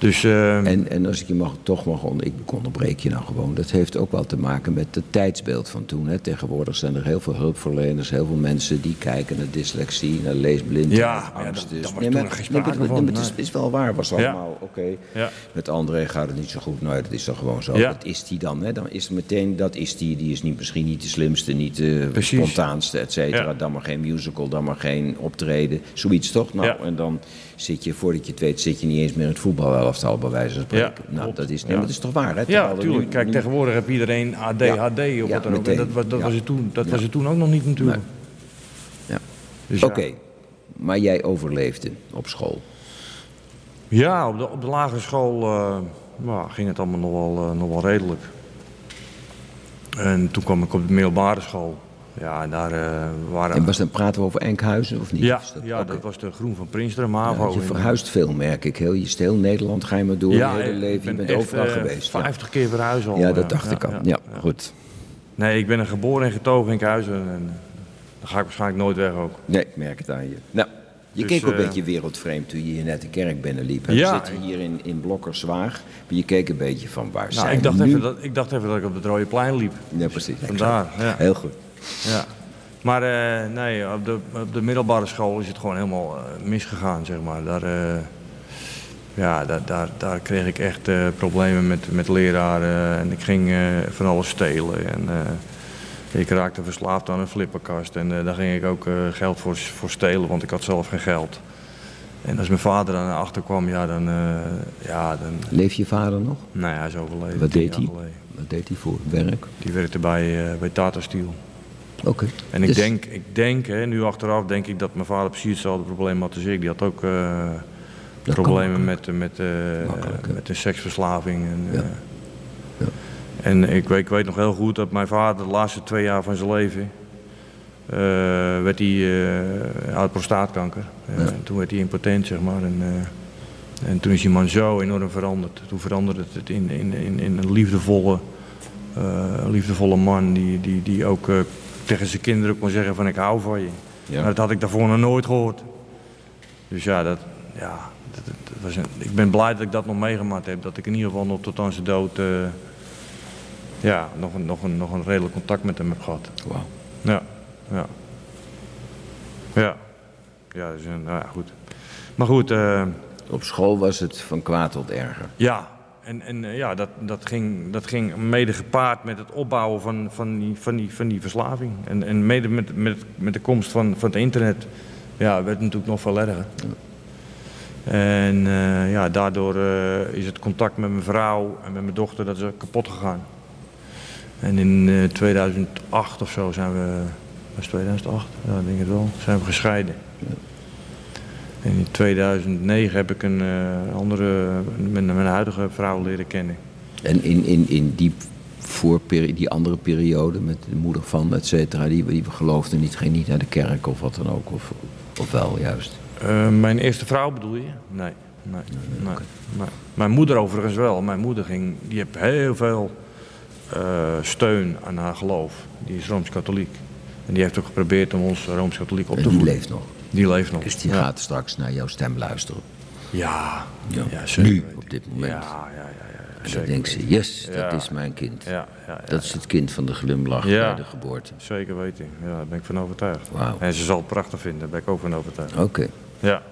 Dus 0.00 0.24
eh, 0.24 0.56
En, 0.66 0.90
en 0.90 1.06
als 1.06 1.20
ik 1.20 1.26
je 1.26 1.34
mag, 1.34 1.54
toch 1.62 1.84
mag 1.84 2.02
onder, 2.02 2.26
ik 2.26 2.32
onderbreek 2.52 3.00
je 3.00 3.10
nou 3.10 3.24
gewoon. 3.24 3.54
Dat 3.54 3.70
heeft 3.70 3.96
ook 3.96 4.12
wel 4.12 4.24
te 4.26 4.36
maken 4.38 4.72
met 4.72 4.94
het 4.94 5.04
tijdsbeeld 5.10 5.68
van 5.68 5.84
toen. 5.84 6.06
Hè. 6.06 6.18
Tegenwoordig 6.18 6.76
zijn 6.76 6.94
er 6.94 7.04
heel 7.04 7.20
veel 7.20 7.34
hulpverleners, 7.34 8.10
heel 8.10 8.26
veel 8.26 8.36
mensen 8.36 8.80
die 8.80 8.94
kijken 8.98 9.36
naar 9.36 9.46
dyslexie, 9.50 10.20
naar 10.24 10.34
leesblindheid, 10.34 10.96
Ja, 10.98 11.30
maar 11.34 11.42
ja, 11.42 11.48
angst. 11.48 11.60
dat- 11.62 11.70
dus- 11.70 11.80
nee, 11.80 11.92
maar, 11.92 12.00
nee, 12.00 12.10
nee, 12.10 13.12
het 13.12 13.32
is, 13.36 13.50
wel 13.50 13.70
waar, 13.70 13.94
was 13.94 14.08
Ja. 14.08 14.14
allemaal 14.16 14.56
oké. 14.60 14.84
Ja. 15.14 15.30
Met 15.52 15.68
André 15.68 16.08
gaat 16.08 16.26
het 16.28 16.36
niet 16.36 16.50
zo 16.50 16.60
goed. 16.60 16.80
Nou, 16.82 17.02
dat 17.02 17.12
is 17.12 17.24
dan 17.24 17.36
gewoon 17.36 17.62
zo. 17.62 17.72
Dat 17.78 18.04
is 18.04 18.24
die 18.24 18.38
dan. 18.38 18.62
Hè. 18.62 18.72
Dan 18.72 18.90
is 18.90 19.02
het 19.04 19.12
meteen, 19.12 19.56
dat 19.56 19.74
is 19.76 19.96
die. 19.96 20.16
Die 20.16 20.32
is 20.32 20.42
niet, 20.42 20.56
misschien 20.56 20.84
niet 20.84 21.02
de 21.02 21.08
slimste, 21.08 21.52
niet 21.52 21.76
de 21.76 22.08
Precies. 22.12 22.38
spontaanste, 22.38 22.98
et 22.98 23.12
cetera. 23.12 23.54
Dan 23.54 23.72
maar 23.72 23.82
geen 23.82 24.00
musical, 24.00 24.48
dan 24.48 24.64
maar 24.64 24.76
geen 24.76 25.16
optreden. 25.18 25.80
Zoiets 25.92 26.30
toch? 26.30 26.54
Nou, 26.54 26.84
en 26.84 26.96
dan 26.96 27.20
zit 27.62 27.84
je, 27.84 27.92
voordat 27.94 28.26
je 28.26 28.30
het 28.32 28.40
weet, 28.40 28.60
zit 28.60 28.80
je 28.80 28.86
niet 28.86 28.98
eens 28.98 29.12
meer 29.12 29.22
in 29.26 29.30
het 29.30 29.38
voetbalelftal, 29.40 30.18
bij 30.18 30.30
wijze 30.30 30.54
van 30.54 30.62
spreken. 30.62 31.04
Ja, 31.10 31.14
nou, 31.16 31.34
dat 31.34 31.50
is, 31.50 31.62
nee, 31.62 31.70
Ja. 31.70 31.76
maar 31.78 31.86
dat 31.86 31.90
is 31.96 31.98
toch 31.98 32.12
waar, 32.12 32.36
hè? 32.36 32.42
ja, 32.46 32.72
natuurlijk. 32.72 33.04
nu- 33.04 33.08
Kijk, 33.10 33.30
tegenwoordig 33.30 33.74
heb 33.74 33.88
iedereen 33.88 34.36
ADHD 34.36 34.58
Ja. 34.58 35.22
of 35.24 35.30
wat 35.30 35.42
dan 35.42 35.54
ook. 35.56 35.66
En 35.66 35.76
dat, 35.76 35.88
was, 35.92 36.06
dat, 36.08 36.20
was, 36.20 36.32
het 36.34 36.44
toen, 36.46 36.70
dat 36.72 36.86
was 36.86 37.02
het 37.02 37.10
toen 37.12 37.28
ook 37.28 37.36
nog 37.36 37.50
niet 37.50 37.66
natuurlijk. 37.66 37.98
Ja. 39.06 39.18
Dus 39.66 39.82
Oké, 39.82 40.00
ja. 40.02 40.12
maar 40.76 40.98
jij 40.98 41.22
overleefde 41.22 41.90
op 42.12 42.26
school. 42.28 42.60
Ja, 43.88 44.28
op 44.28 44.38
de, 44.38 44.48
op 44.50 44.60
de 44.60 44.66
lagere 44.66 45.00
school 45.00 45.42
eh, 45.42 45.76
nou, 46.16 46.50
ging 46.50 46.68
het 46.68 46.78
allemaal 46.78 46.98
nog 46.98 47.10
wel, 47.12 47.48
eh, 47.50 47.58
nog 47.58 47.68
wel 47.68 47.90
redelijk. 47.90 48.20
En 49.98 50.28
toen 50.30 50.42
kwam 50.44 50.62
ik 50.62 50.74
op 50.74 50.86
de 50.86 50.92
middelbare 50.92 51.40
school. 51.40 51.78
Ja, 52.20 52.42
en 52.42 52.50
daar 52.50 52.72
eh, 52.72 53.08
waren... 53.30 53.56
En 53.56 53.64
was 53.64 53.76
dan 53.76 53.88
praten 53.90 54.20
we 54.20 54.26
over 54.26 54.40
Enkhuizen 54.40 55.00
of 55.00 55.12
niet? 55.12 55.22
ja, 55.22 55.40
dat- 55.54 55.62
ja 55.64 55.84
dat 55.84 56.00
was 56.02 56.18
de 56.18 56.30
Groen 56.30 56.56
van 56.56 56.66
Prinsteren, 56.70 57.10
Ja, 57.10 57.16
MAVO. 57.16 57.38
want 57.42 57.54
je 57.54 57.60
verhuist 57.60 58.08
veel, 58.08 58.32
merk 58.32 58.64
ik. 58.64 58.76
Heel, 58.76 58.92
je 58.92 59.02
is 59.02 59.18
heel 59.18 59.34
Nederland, 59.34 59.84
ga 59.84 59.96
je 59.96 60.04
maar 60.04 60.18
door 60.18 60.32
ja, 60.32 60.56
je 60.56 60.62
hele 60.62 60.78
leven. 60.78 61.10
Je 61.10 61.16
ben 61.16 61.26
bent 61.26 61.38
overal 61.38 61.64
eh, 61.66 61.72
geweest. 61.72 62.12
Ja. 62.12 62.20
50 62.20 62.48
keer 62.48 62.68
verhuisd 62.68 63.06
al. 63.06 63.18
Ja, 63.18 63.32
dat 63.32 63.48
dacht 63.48 63.70
ik 63.70 63.84
al. 63.84 63.92
Ja, 63.92 64.00
ja. 64.02 64.18
goed. 64.40 64.72
Nee, 65.34 65.58
ik 65.58 65.66
ben 65.66 65.78
er 65.78 65.86
geboren 65.86 66.26
en 66.26 66.32
getogen 66.32 66.66
in 66.66 66.72
Enkhuizen. 66.72 67.12
En 67.14 67.20
eh, 67.20 67.34
dan 68.20 68.28
ga 68.28 68.38
ik 68.38 68.44
waarschijnlijk 68.44 68.82
nooit 68.82 68.96
weg 68.96 69.12
ook. 69.12 69.32
Nee, 69.44 69.62
ik 69.62 69.76
merk 69.76 69.98
het 69.98 70.10
aan 70.10 70.28
je. 70.28 70.36
Nou, 70.50 70.68
je 71.12 71.22
Dus, 71.22 71.30
keek 71.30 71.46
ook 71.46 71.52
een 71.52 71.58
eh, 71.58 71.64
beetje 71.64 71.82
wereldvreemd 71.82 72.48
toen 72.48 72.58
je 72.66 72.72
hier 72.72 72.84
net 72.84 73.00
de 73.00 73.08
kerk 73.08 73.40
binnenliep. 73.40 73.90
Ja, 73.90 74.10
We 74.12 74.16
zitten 74.26 74.42
hier 74.42 74.60
in, 74.60 74.80
in 74.82 75.00
Blokkerswaag. 75.00 75.82
Maar 76.08 76.16
je 76.18 76.24
keek 76.24 76.48
een 76.48 76.56
beetje 76.56 76.88
van 76.88 77.08
waar 77.12 77.22
Nou, 77.22 77.32
zijn 77.34 77.56
ik, 77.56 77.62
dacht 77.62 77.76
nu? 77.78 77.84
even 77.84 78.00
dat, 78.00 78.16
ik 78.20 78.34
dacht 78.34 78.52
even 78.52 78.68
dat 78.68 78.76
ik 78.76 78.84
op 78.84 78.94
het 78.94 79.04
Rode 79.04 79.24
Plein 79.24 79.56
liep. 79.56 79.72
Ja, 79.96 80.08
precies. 80.08 80.36
Vandaar, 80.44 80.86
ja. 80.98 81.14
Heel 81.18 81.34
goed. 81.34 81.52
Ja. 82.02 82.24
Maar 82.82 83.02
eh, 83.02 83.50
nee, 83.50 83.92
op 83.92 84.04
de, 84.04 84.18
op 84.32 84.52
de 84.52 84.62
middelbare 84.62 85.06
school 85.06 85.38
is 85.38 85.48
het 85.48 85.58
gewoon 85.58 85.76
helemaal 85.76 86.16
eh, 86.16 86.46
misgegaan, 86.48 87.06
zeg 87.06 87.16
maar. 87.24 87.44
Daar, 87.44 87.62
eh, 87.62 88.00
ja, 89.14 89.44
daar, 89.44 89.60
daar, 89.64 89.88
daar 89.96 90.20
kreeg 90.20 90.46
ik 90.46 90.58
echt 90.58 90.90
problemen 91.16 91.66
met, 91.66 91.92
met 91.92 92.08
leraren 92.08 92.98
en 92.98 93.12
ik 93.12 93.20
ging 93.20 93.52
van 93.88 94.06
alles 94.06 94.28
stelen. 94.28 94.92
En, 94.92 95.08
ik 96.12 96.28
raakte 96.28 96.62
verslaafd 96.62 97.08
aan 97.08 97.20
een 97.20 97.26
flipperkast 97.26 97.96
en 97.96 98.08
daar 98.08 98.34
ging 98.34 98.56
ik 98.56 98.64
ook 98.64 98.86
geld 99.10 99.40
voor, 99.40 99.56
voor 99.56 99.90
stelen, 99.90 100.28
want 100.28 100.42
ik 100.42 100.50
had 100.50 100.62
zelf 100.62 100.88
geen 100.88 100.98
geld. 101.00 101.40
En 102.22 102.38
als 102.38 102.48
mijn 102.48 102.60
vader 102.60 102.94
dan 102.94 103.14
achter 103.14 103.42
kwam, 103.42 103.68
ja, 103.68 103.86
dan, 103.86 104.04
ja, 104.78 105.16
dan, 105.16 105.38
Leef 105.48 105.72
je 105.72 105.86
vader 105.86 106.20
nog? 106.20 106.36
nou 106.52 106.72
ja, 106.72 106.78
hij 106.78 106.88
is 106.88 106.96
overleden. 106.96 107.38
Wat 107.38 107.52
deed 107.52 107.76
hij? 107.76 107.88
Wat 108.34 108.50
deed 108.50 108.68
hij 108.68 108.76
voor 108.76 108.98
werk? 109.10 109.46
Die 109.58 109.72
werkte 109.72 109.98
bij, 109.98 110.56
bij 110.58 110.68
Tata 110.68 111.00
Steel. 111.00 111.34
Oké. 112.04 112.26
En 112.50 112.60
ik 112.62 112.68
Dus- 112.68 112.76
denk, 112.76 113.04
ik 113.04 113.22
denk 113.32 113.66
hè, 113.66 113.86
nu 113.86 114.02
achteraf 114.02 114.44
denk 114.46 114.66
ik 114.66 114.78
dat 114.78 114.94
mijn 114.94 115.06
vader 115.06 115.30
precies 115.30 115.50
hetzelfde 115.50 115.84
probleem 115.92 116.20
had 116.20 116.34
als 116.34 116.44
ik. 116.44 116.60
Die 116.60 116.68
had 116.68 116.82
ook 116.82 117.04
eh, 117.04 117.48
problemen 118.22 118.84
met, 118.84 119.06
met, 119.18 119.38
eh, 119.38 119.46
met 120.34 120.48
een 120.48 120.56
seksverslaving. 120.56 121.44
En, 121.44 121.68
Ja. 121.72 121.78
eh, 121.78 121.84
Ja. 122.76 122.86
en 123.42 123.64
ik, 123.68 123.88
weet, 123.88 123.98
ik 123.98 124.08
weet 124.08 124.26
nog 124.26 124.34
heel 124.36 124.52
goed 124.52 124.74
dat 124.76 124.90
mijn 124.90 125.06
vader 125.06 125.44
de 125.46 125.50
laatste 125.52 125.82
twee 125.82 126.04
jaar 126.04 126.22
van 126.22 126.36
zijn 126.36 126.52
leven... 126.52 126.90
eh, 127.86 127.98
werd 128.62 128.78
hij 128.78 129.06
uit 129.94 130.12
prostaatkanker. 130.12 130.84
Eh, 131.06 131.18
Ja. 131.24 131.30
Toen 131.42 131.56
werd 131.56 131.70
hij 131.70 131.80
impotent, 131.80 132.26
zeg 132.26 132.40
maar. 132.40 132.62
En, 132.62 132.82
en 133.86 134.00
toen 134.00 134.12
is 134.12 134.20
die 134.20 134.30
man 134.30 134.48
zo 134.48 134.80
enorm 134.80 135.10
veranderd. 135.10 135.62
Toen 135.68 135.78
veranderde 135.80 136.24
het 136.32 136.50
in, 136.50 136.70
in, 136.70 136.92
in, 136.94 137.20
in 137.20 137.38
een 137.38 137.52
liefdevolle, 137.52 138.18
liefdevolle 139.48 139.96
man 139.96 140.32
die, 140.32 140.60
die, 140.60 140.82
die 140.82 141.04
ook 141.04 141.28
tegen 141.84 142.06
zijn 142.06 142.22
kinderen 142.22 142.58
kon 142.58 142.70
zeggen 142.70 142.94
van 142.94 143.06
ik 143.06 143.16
hou 143.16 143.40
van 143.40 143.60
je. 143.60 143.68
Ja. 144.06 144.16
Maar 144.16 144.24
dat 144.28 144.36
had 144.36 144.50
ik 144.50 144.60
daarvoor 144.60 144.88
nog 144.88 144.98
nooit 144.98 145.26
gehoord. 145.26 145.62
Dus 146.68 146.84
ja, 146.84 147.02
dat, 147.02 147.18
ja 147.52 147.78
dat, 148.14 148.34
was 148.60 148.76
een, 148.76 148.84
ik 148.98 149.14
ben 149.14 149.30
blij 149.30 149.52
dat 149.52 149.62
ik 149.62 149.72
dat 149.72 149.86
nog 149.86 149.98
meegemaakt 149.98 150.46
heb. 150.46 150.62
Dat 150.62 150.76
ik 150.76 150.86
in 150.86 150.94
ieder 150.94 151.10
geval 151.10 151.26
nog 151.26 151.40
tot 151.40 151.58
aan 151.58 151.72
zijn 151.72 151.84
dood 151.84 152.18
eh, 152.18 152.26
ja, 153.80 154.08
nog, 154.18 154.34
een, 154.34 154.44
nog, 154.44 154.62
een, 154.62 154.76
nog 154.76 154.92
een 154.92 155.04
redelijk 155.04 155.32
contact 155.32 155.64
met 155.64 155.78
hem 155.78 155.88
heb 155.88 156.02
gehad. 156.02 156.30
Wauw. 156.46 156.66
Ja, 157.00 157.22
ja. 157.70 157.86
Ja. 159.52 159.76
Ja, 160.52 160.72
dus, 160.72 160.84
nou 160.84 161.04
ja, 161.04 161.26
goed. 161.32 161.52
Maar 162.14 162.26
goed, 162.26 162.50
eh, 162.50 162.82
Op 163.30 163.42
school 163.42 163.78
was 163.78 163.98
het 163.98 164.20
van 164.20 164.42
kwaad 164.42 164.72
tot 164.72 164.90
erger. 164.90 165.28
ja. 165.36 165.68
En, 166.00 166.22
en 166.22 166.44
eh, 166.44 166.56
ja, 166.56 166.74
dat, 166.74 166.88
dat, 166.98 167.26
ging, 167.26 167.72
dat 167.72 167.86
ging 167.86 168.16
mede 168.16 168.52
gepaard 168.52 169.04
met 169.04 169.18
het 169.18 169.32
opbouwen 169.32 169.80
van, 169.80 170.08
van, 170.10 170.38
die, 170.38 170.56
van, 170.56 170.76
die, 170.76 170.94
van 170.94 171.08
die 171.08 171.20
verslaving. 171.20 171.72
En, 171.84 172.02
en 172.02 172.26
mede 172.26 172.48
met, 172.48 172.76
met, 172.76 173.04
met 173.14 173.32
de 173.32 173.40
komst 173.40 173.70
van, 173.70 173.94
van 173.98 174.08
het 174.08 174.18
internet 174.18 174.66
ja, 175.16 175.34
werd 175.34 175.46
het 175.46 175.60
natuurlijk 175.60 175.86
nog 175.86 176.00
veel 176.00 176.20
erger. 176.20 176.46
En 177.84 178.46
eh, 178.46 178.90
ja, 178.90 179.08
daardoor 179.08 179.56
eh, 179.56 180.12
is 180.12 180.26
het 180.26 180.38
contact 180.38 180.76
met 180.76 180.90
mijn 180.90 181.02
vrouw 181.02 181.58
en 181.64 181.72
met 181.72 181.82
mijn 181.82 181.94
dochter 181.94 182.24
dat 182.24 182.38
kapot 182.56 182.88
gegaan. 182.88 183.22
En 184.40 184.58
in 184.58 184.88
eh, 184.88 185.04
2008 185.04 186.22
of 186.22 186.30
zo 186.30 186.52
zijn 186.52 186.72
we, 186.72 187.02
was 187.54 187.64
het 187.64 187.68
2008? 187.68 188.26
Ja, 188.46 188.58
ik 188.58 188.66
denk 188.66 188.78
het 188.78 188.88
wel, 188.88 189.08
zijn 189.18 189.38
we 189.38 189.44
gescheiden. 189.44 189.94
En 191.62 191.70
in 191.70 191.86
2009 191.90 192.96
heb 192.96 193.10
ik 193.10 193.22
een 193.22 193.40
eh, 193.40 193.94
andere, 193.96 194.50
mijn, 194.90 195.06
mijn 195.06 195.26
huidige 195.26 195.68
vrouw 195.70 196.02
leren 196.02 196.26
kennen. 196.26 196.56
En 197.02 197.22
in, 197.22 197.44
in, 197.44 197.68
in 197.68 197.92
die, 197.96 198.12
voorperi- 198.58 199.34
die 199.34 199.48
andere 199.50 199.76
periode 199.76 200.40
met 200.40 200.56
de 200.70 200.76
moeder 200.76 201.02
van, 201.02 201.34
et 201.34 201.46
cetera, 201.46 201.88
die, 201.88 202.04
die 202.04 202.24
geloofde 202.30 202.76
niet, 202.76 202.96
ging 202.96 203.12
niet 203.12 203.26
naar 203.26 203.38
de 203.38 203.46
kerk 203.46 203.86
of 203.86 204.00
wat 204.00 204.14
dan 204.14 204.30
ook. 204.30 204.50
Of, 204.52 204.72
of 205.20 205.30
wel 205.30 205.58
juist. 205.58 205.98
Eh, 206.20 206.48
mijn 206.48 206.78
eerste 206.78 207.06
vrouw 207.06 207.30
bedoel 207.30 207.54
je? 207.54 207.62
Nee, 207.90 208.12
nee, 208.42 208.60
nee, 209.04 209.14
nee. 209.56 209.66
Mijn 209.94 210.10
moeder 210.10 210.36
overigens 210.36 210.74
wel. 210.74 211.02
Mijn 211.02 211.20
moeder 211.20 211.44
ging, 211.44 211.74
die 211.88 211.98
heeft 211.98 212.18
heel 212.18 212.54
veel 212.56 212.90
eh, 213.72 214.12
steun 214.22 214.76
aan 214.84 214.96
haar 214.96 215.16
geloof. 215.16 215.54
Die 215.86 215.96
is 215.96 216.08
Rooms-Katholiek. 216.08 216.68
En 217.26 217.34
die 217.34 217.42
heeft 217.42 217.58
ook 217.58 217.66
geprobeerd 217.66 218.14
om 218.14 218.20
ons 218.22 218.46
Rooms-Katholiek 218.46 219.10
op 219.10 219.16
En 219.16 219.22
te 219.22 219.28
die 219.28 219.36
voeden. 219.38 219.54
leeft 219.54 219.68
nog. 219.68 219.82
Die 220.10 220.28
leeft 220.28 220.52
nog. 220.52 220.62
Dus 220.62 220.78
die 220.80 220.90
ja. 220.92 221.02
gaat 221.02 221.18
straks 221.18 221.56
naar 221.56 221.72
jouw 221.72 221.86
stem 221.86 222.18
luisteren. 222.18 222.62
Ja, 223.10 223.64
Ja. 223.86 224.04
ja. 224.10 224.26
zeker 224.26 224.50
Nu, 224.52 224.64
op 224.76 224.90
dit 224.90 225.06
moment. 225.12 225.32
Ja, 225.32 225.68
ja, 225.74 225.76
ja. 225.76 225.82
ja, 225.82 226.44
En 226.44 226.50
dan 226.52 226.64
denkt 226.64 226.88
ze, 226.88 227.06
yes, 227.08 227.44
dat 227.46 227.54
Ja. 227.54 227.70
is 227.70 227.88
mijn 227.88 228.14
kind. 228.14 228.44
Ja, 228.44 228.50
ja, 228.50 228.66
ja, 228.86 229.00
Dat 229.06 229.22
is 229.22 229.32
het 229.32 229.46
kind 229.46 229.70
van 229.72 229.84
de 229.84 229.94
glimlach 229.94 230.46
Ja. 230.46 230.66
bij 230.66 230.74
de 230.74 230.84
geboorte. 230.84 231.32
Zeker 231.36 231.76
weten. 231.78 232.06
Ja, 232.22 232.28
daar 232.36 232.46
ben 232.46 232.58
ik 232.58 232.64
van 232.64 232.78
overtuigd. 232.78 233.28
Wauw. 233.32 233.56
En 233.58 233.74
ze 233.74 233.84
zal 233.84 233.96
het 233.96 234.06
prachtig 234.06 234.40
vinden, 234.40 234.60
daar 234.60 234.68
ben 234.68 234.80
ik 234.80 234.88
ook 234.88 235.00
van 235.00 235.14
overtuigd. 235.14 235.56
Oké. 235.56 235.86
Ja. 236.20 236.42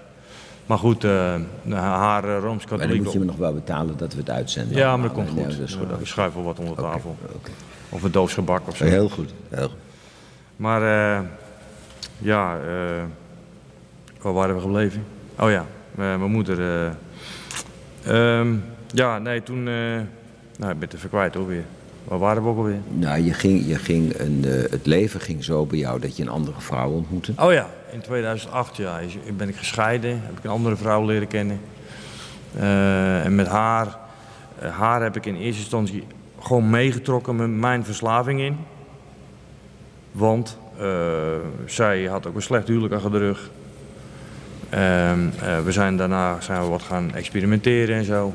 Maar 0.67 0.79
goed, 0.79 1.05
eh, 1.05 1.11
haar 1.11 1.39
eh, 1.69 1.73
Maar 1.73 2.23
dan 2.23 2.41
Rooms-Katholiek... 2.41 3.03
moet 3.03 3.13
je 3.13 3.19
me 3.19 3.25
nog 3.25 3.37
wel 3.37 3.55
betalen 3.55 3.97
dat 3.97 4.13
we 4.13 4.19
het 4.19 4.31
uitzenden. 4.31 4.77
Ja, 4.77 4.97
maar 4.97 5.07
dat 5.09 5.17
komt 5.17 5.29
goed. 5.31 5.57
Ja, 5.69 5.97
we 5.99 6.05
schuiven 6.07 6.45
wel 6.45 6.55
wat 6.55 6.59
onder 6.59 6.77
tafel. 6.77 7.17
oké. 7.35 7.51
Of 7.89 8.03
een 8.03 8.11
doos 8.13 8.35
gebak 8.35 8.69
of 8.69 8.77
zo. 8.77 8.85
Heel 8.85 9.09
goed. 9.09 9.31
Heel 9.49 9.69
goed. 9.69 9.77
Maar 10.57 10.83
eh, 10.83 11.25
ja, 12.19 12.59
eh, 12.59 13.03
waar 14.23 14.33
waren 14.33 14.55
we 14.55 14.61
gebleven? 14.61 15.05
Oh 15.39 15.51
ja, 15.51 15.67
eh, 15.91 15.97
mijn 15.97 16.31
moeder. 16.31 16.61
eh, 16.61 18.39
ehm, 18.39 18.55
ja, 18.87 19.19
nee, 19.19 19.43
toen. 19.43 19.59
eh, 19.59 19.75
nou, 20.59 20.73
ik 20.73 20.79
ben 20.79 20.89
het 20.89 20.95
even 20.95 21.09
kwijt 21.09 21.35
hoor 21.35 21.47
weer. 21.47 21.65
Waar 22.05 22.19
waren 22.19 22.43
we 22.43 22.49
ook 22.49 22.57
alweer? 22.57 22.81
Nou, 22.89 23.21
je 23.23 23.33
ging, 23.33 23.67
je 23.67 23.75
ging 23.77 24.19
een, 24.19 24.45
het 24.71 24.87
leven 24.87 25.21
ging 25.21 25.45
zo 25.45 25.67
bij 25.67 25.79
jou 25.79 26.01
dat 26.01 26.17
je 26.17 26.23
een 26.23 26.29
andere 26.29 26.61
vrouw 26.61 26.91
ontmoette. 26.91 27.33
Oh 27.39 27.53
ja, 27.53 27.67
in 27.93 28.01
2008 28.01 28.77
ja, 28.77 29.01
ben 29.37 29.49
ik 29.49 29.57
gescheiden. 29.57 30.11
Heb 30.11 30.39
ik 30.39 30.45
een 30.45 30.51
andere 30.51 30.77
vrouw 30.77 31.05
leren 31.05 31.29
kennen. 31.29 31.61
En 33.23 33.35
met 33.35 33.47
haar, 33.47 33.99
haar 34.59 35.03
heb 35.03 35.17
ik 35.17 35.27
in 35.27 35.37
eerste 35.37 35.61
instantie 35.61 36.07
gewoon 36.41 36.71
meegetrokken 36.71 37.37
met 37.37 37.51
mijn 37.51 37.85
verslaving 37.85 38.41
in. 38.41 38.57
Want 40.13 40.59
zij 41.67 42.05
had 42.05 42.27
ook 42.27 42.35
een 42.35 42.43
slecht 42.43 42.69
huwelijk 42.69 42.95
achter 42.95 43.11
de 43.11 43.19
rug. 43.19 43.51
Ehm, 44.71 45.29
eh, 45.43 45.61
we 45.65 45.73
zijn 45.73 45.97
daarna 45.97 46.41
zijn 46.41 46.63
we 46.63 46.69
wat 46.69 46.83
gaan 46.83 47.15
experimenteren 47.15 47.97
en 47.97 48.05
zo. 48.05 48.35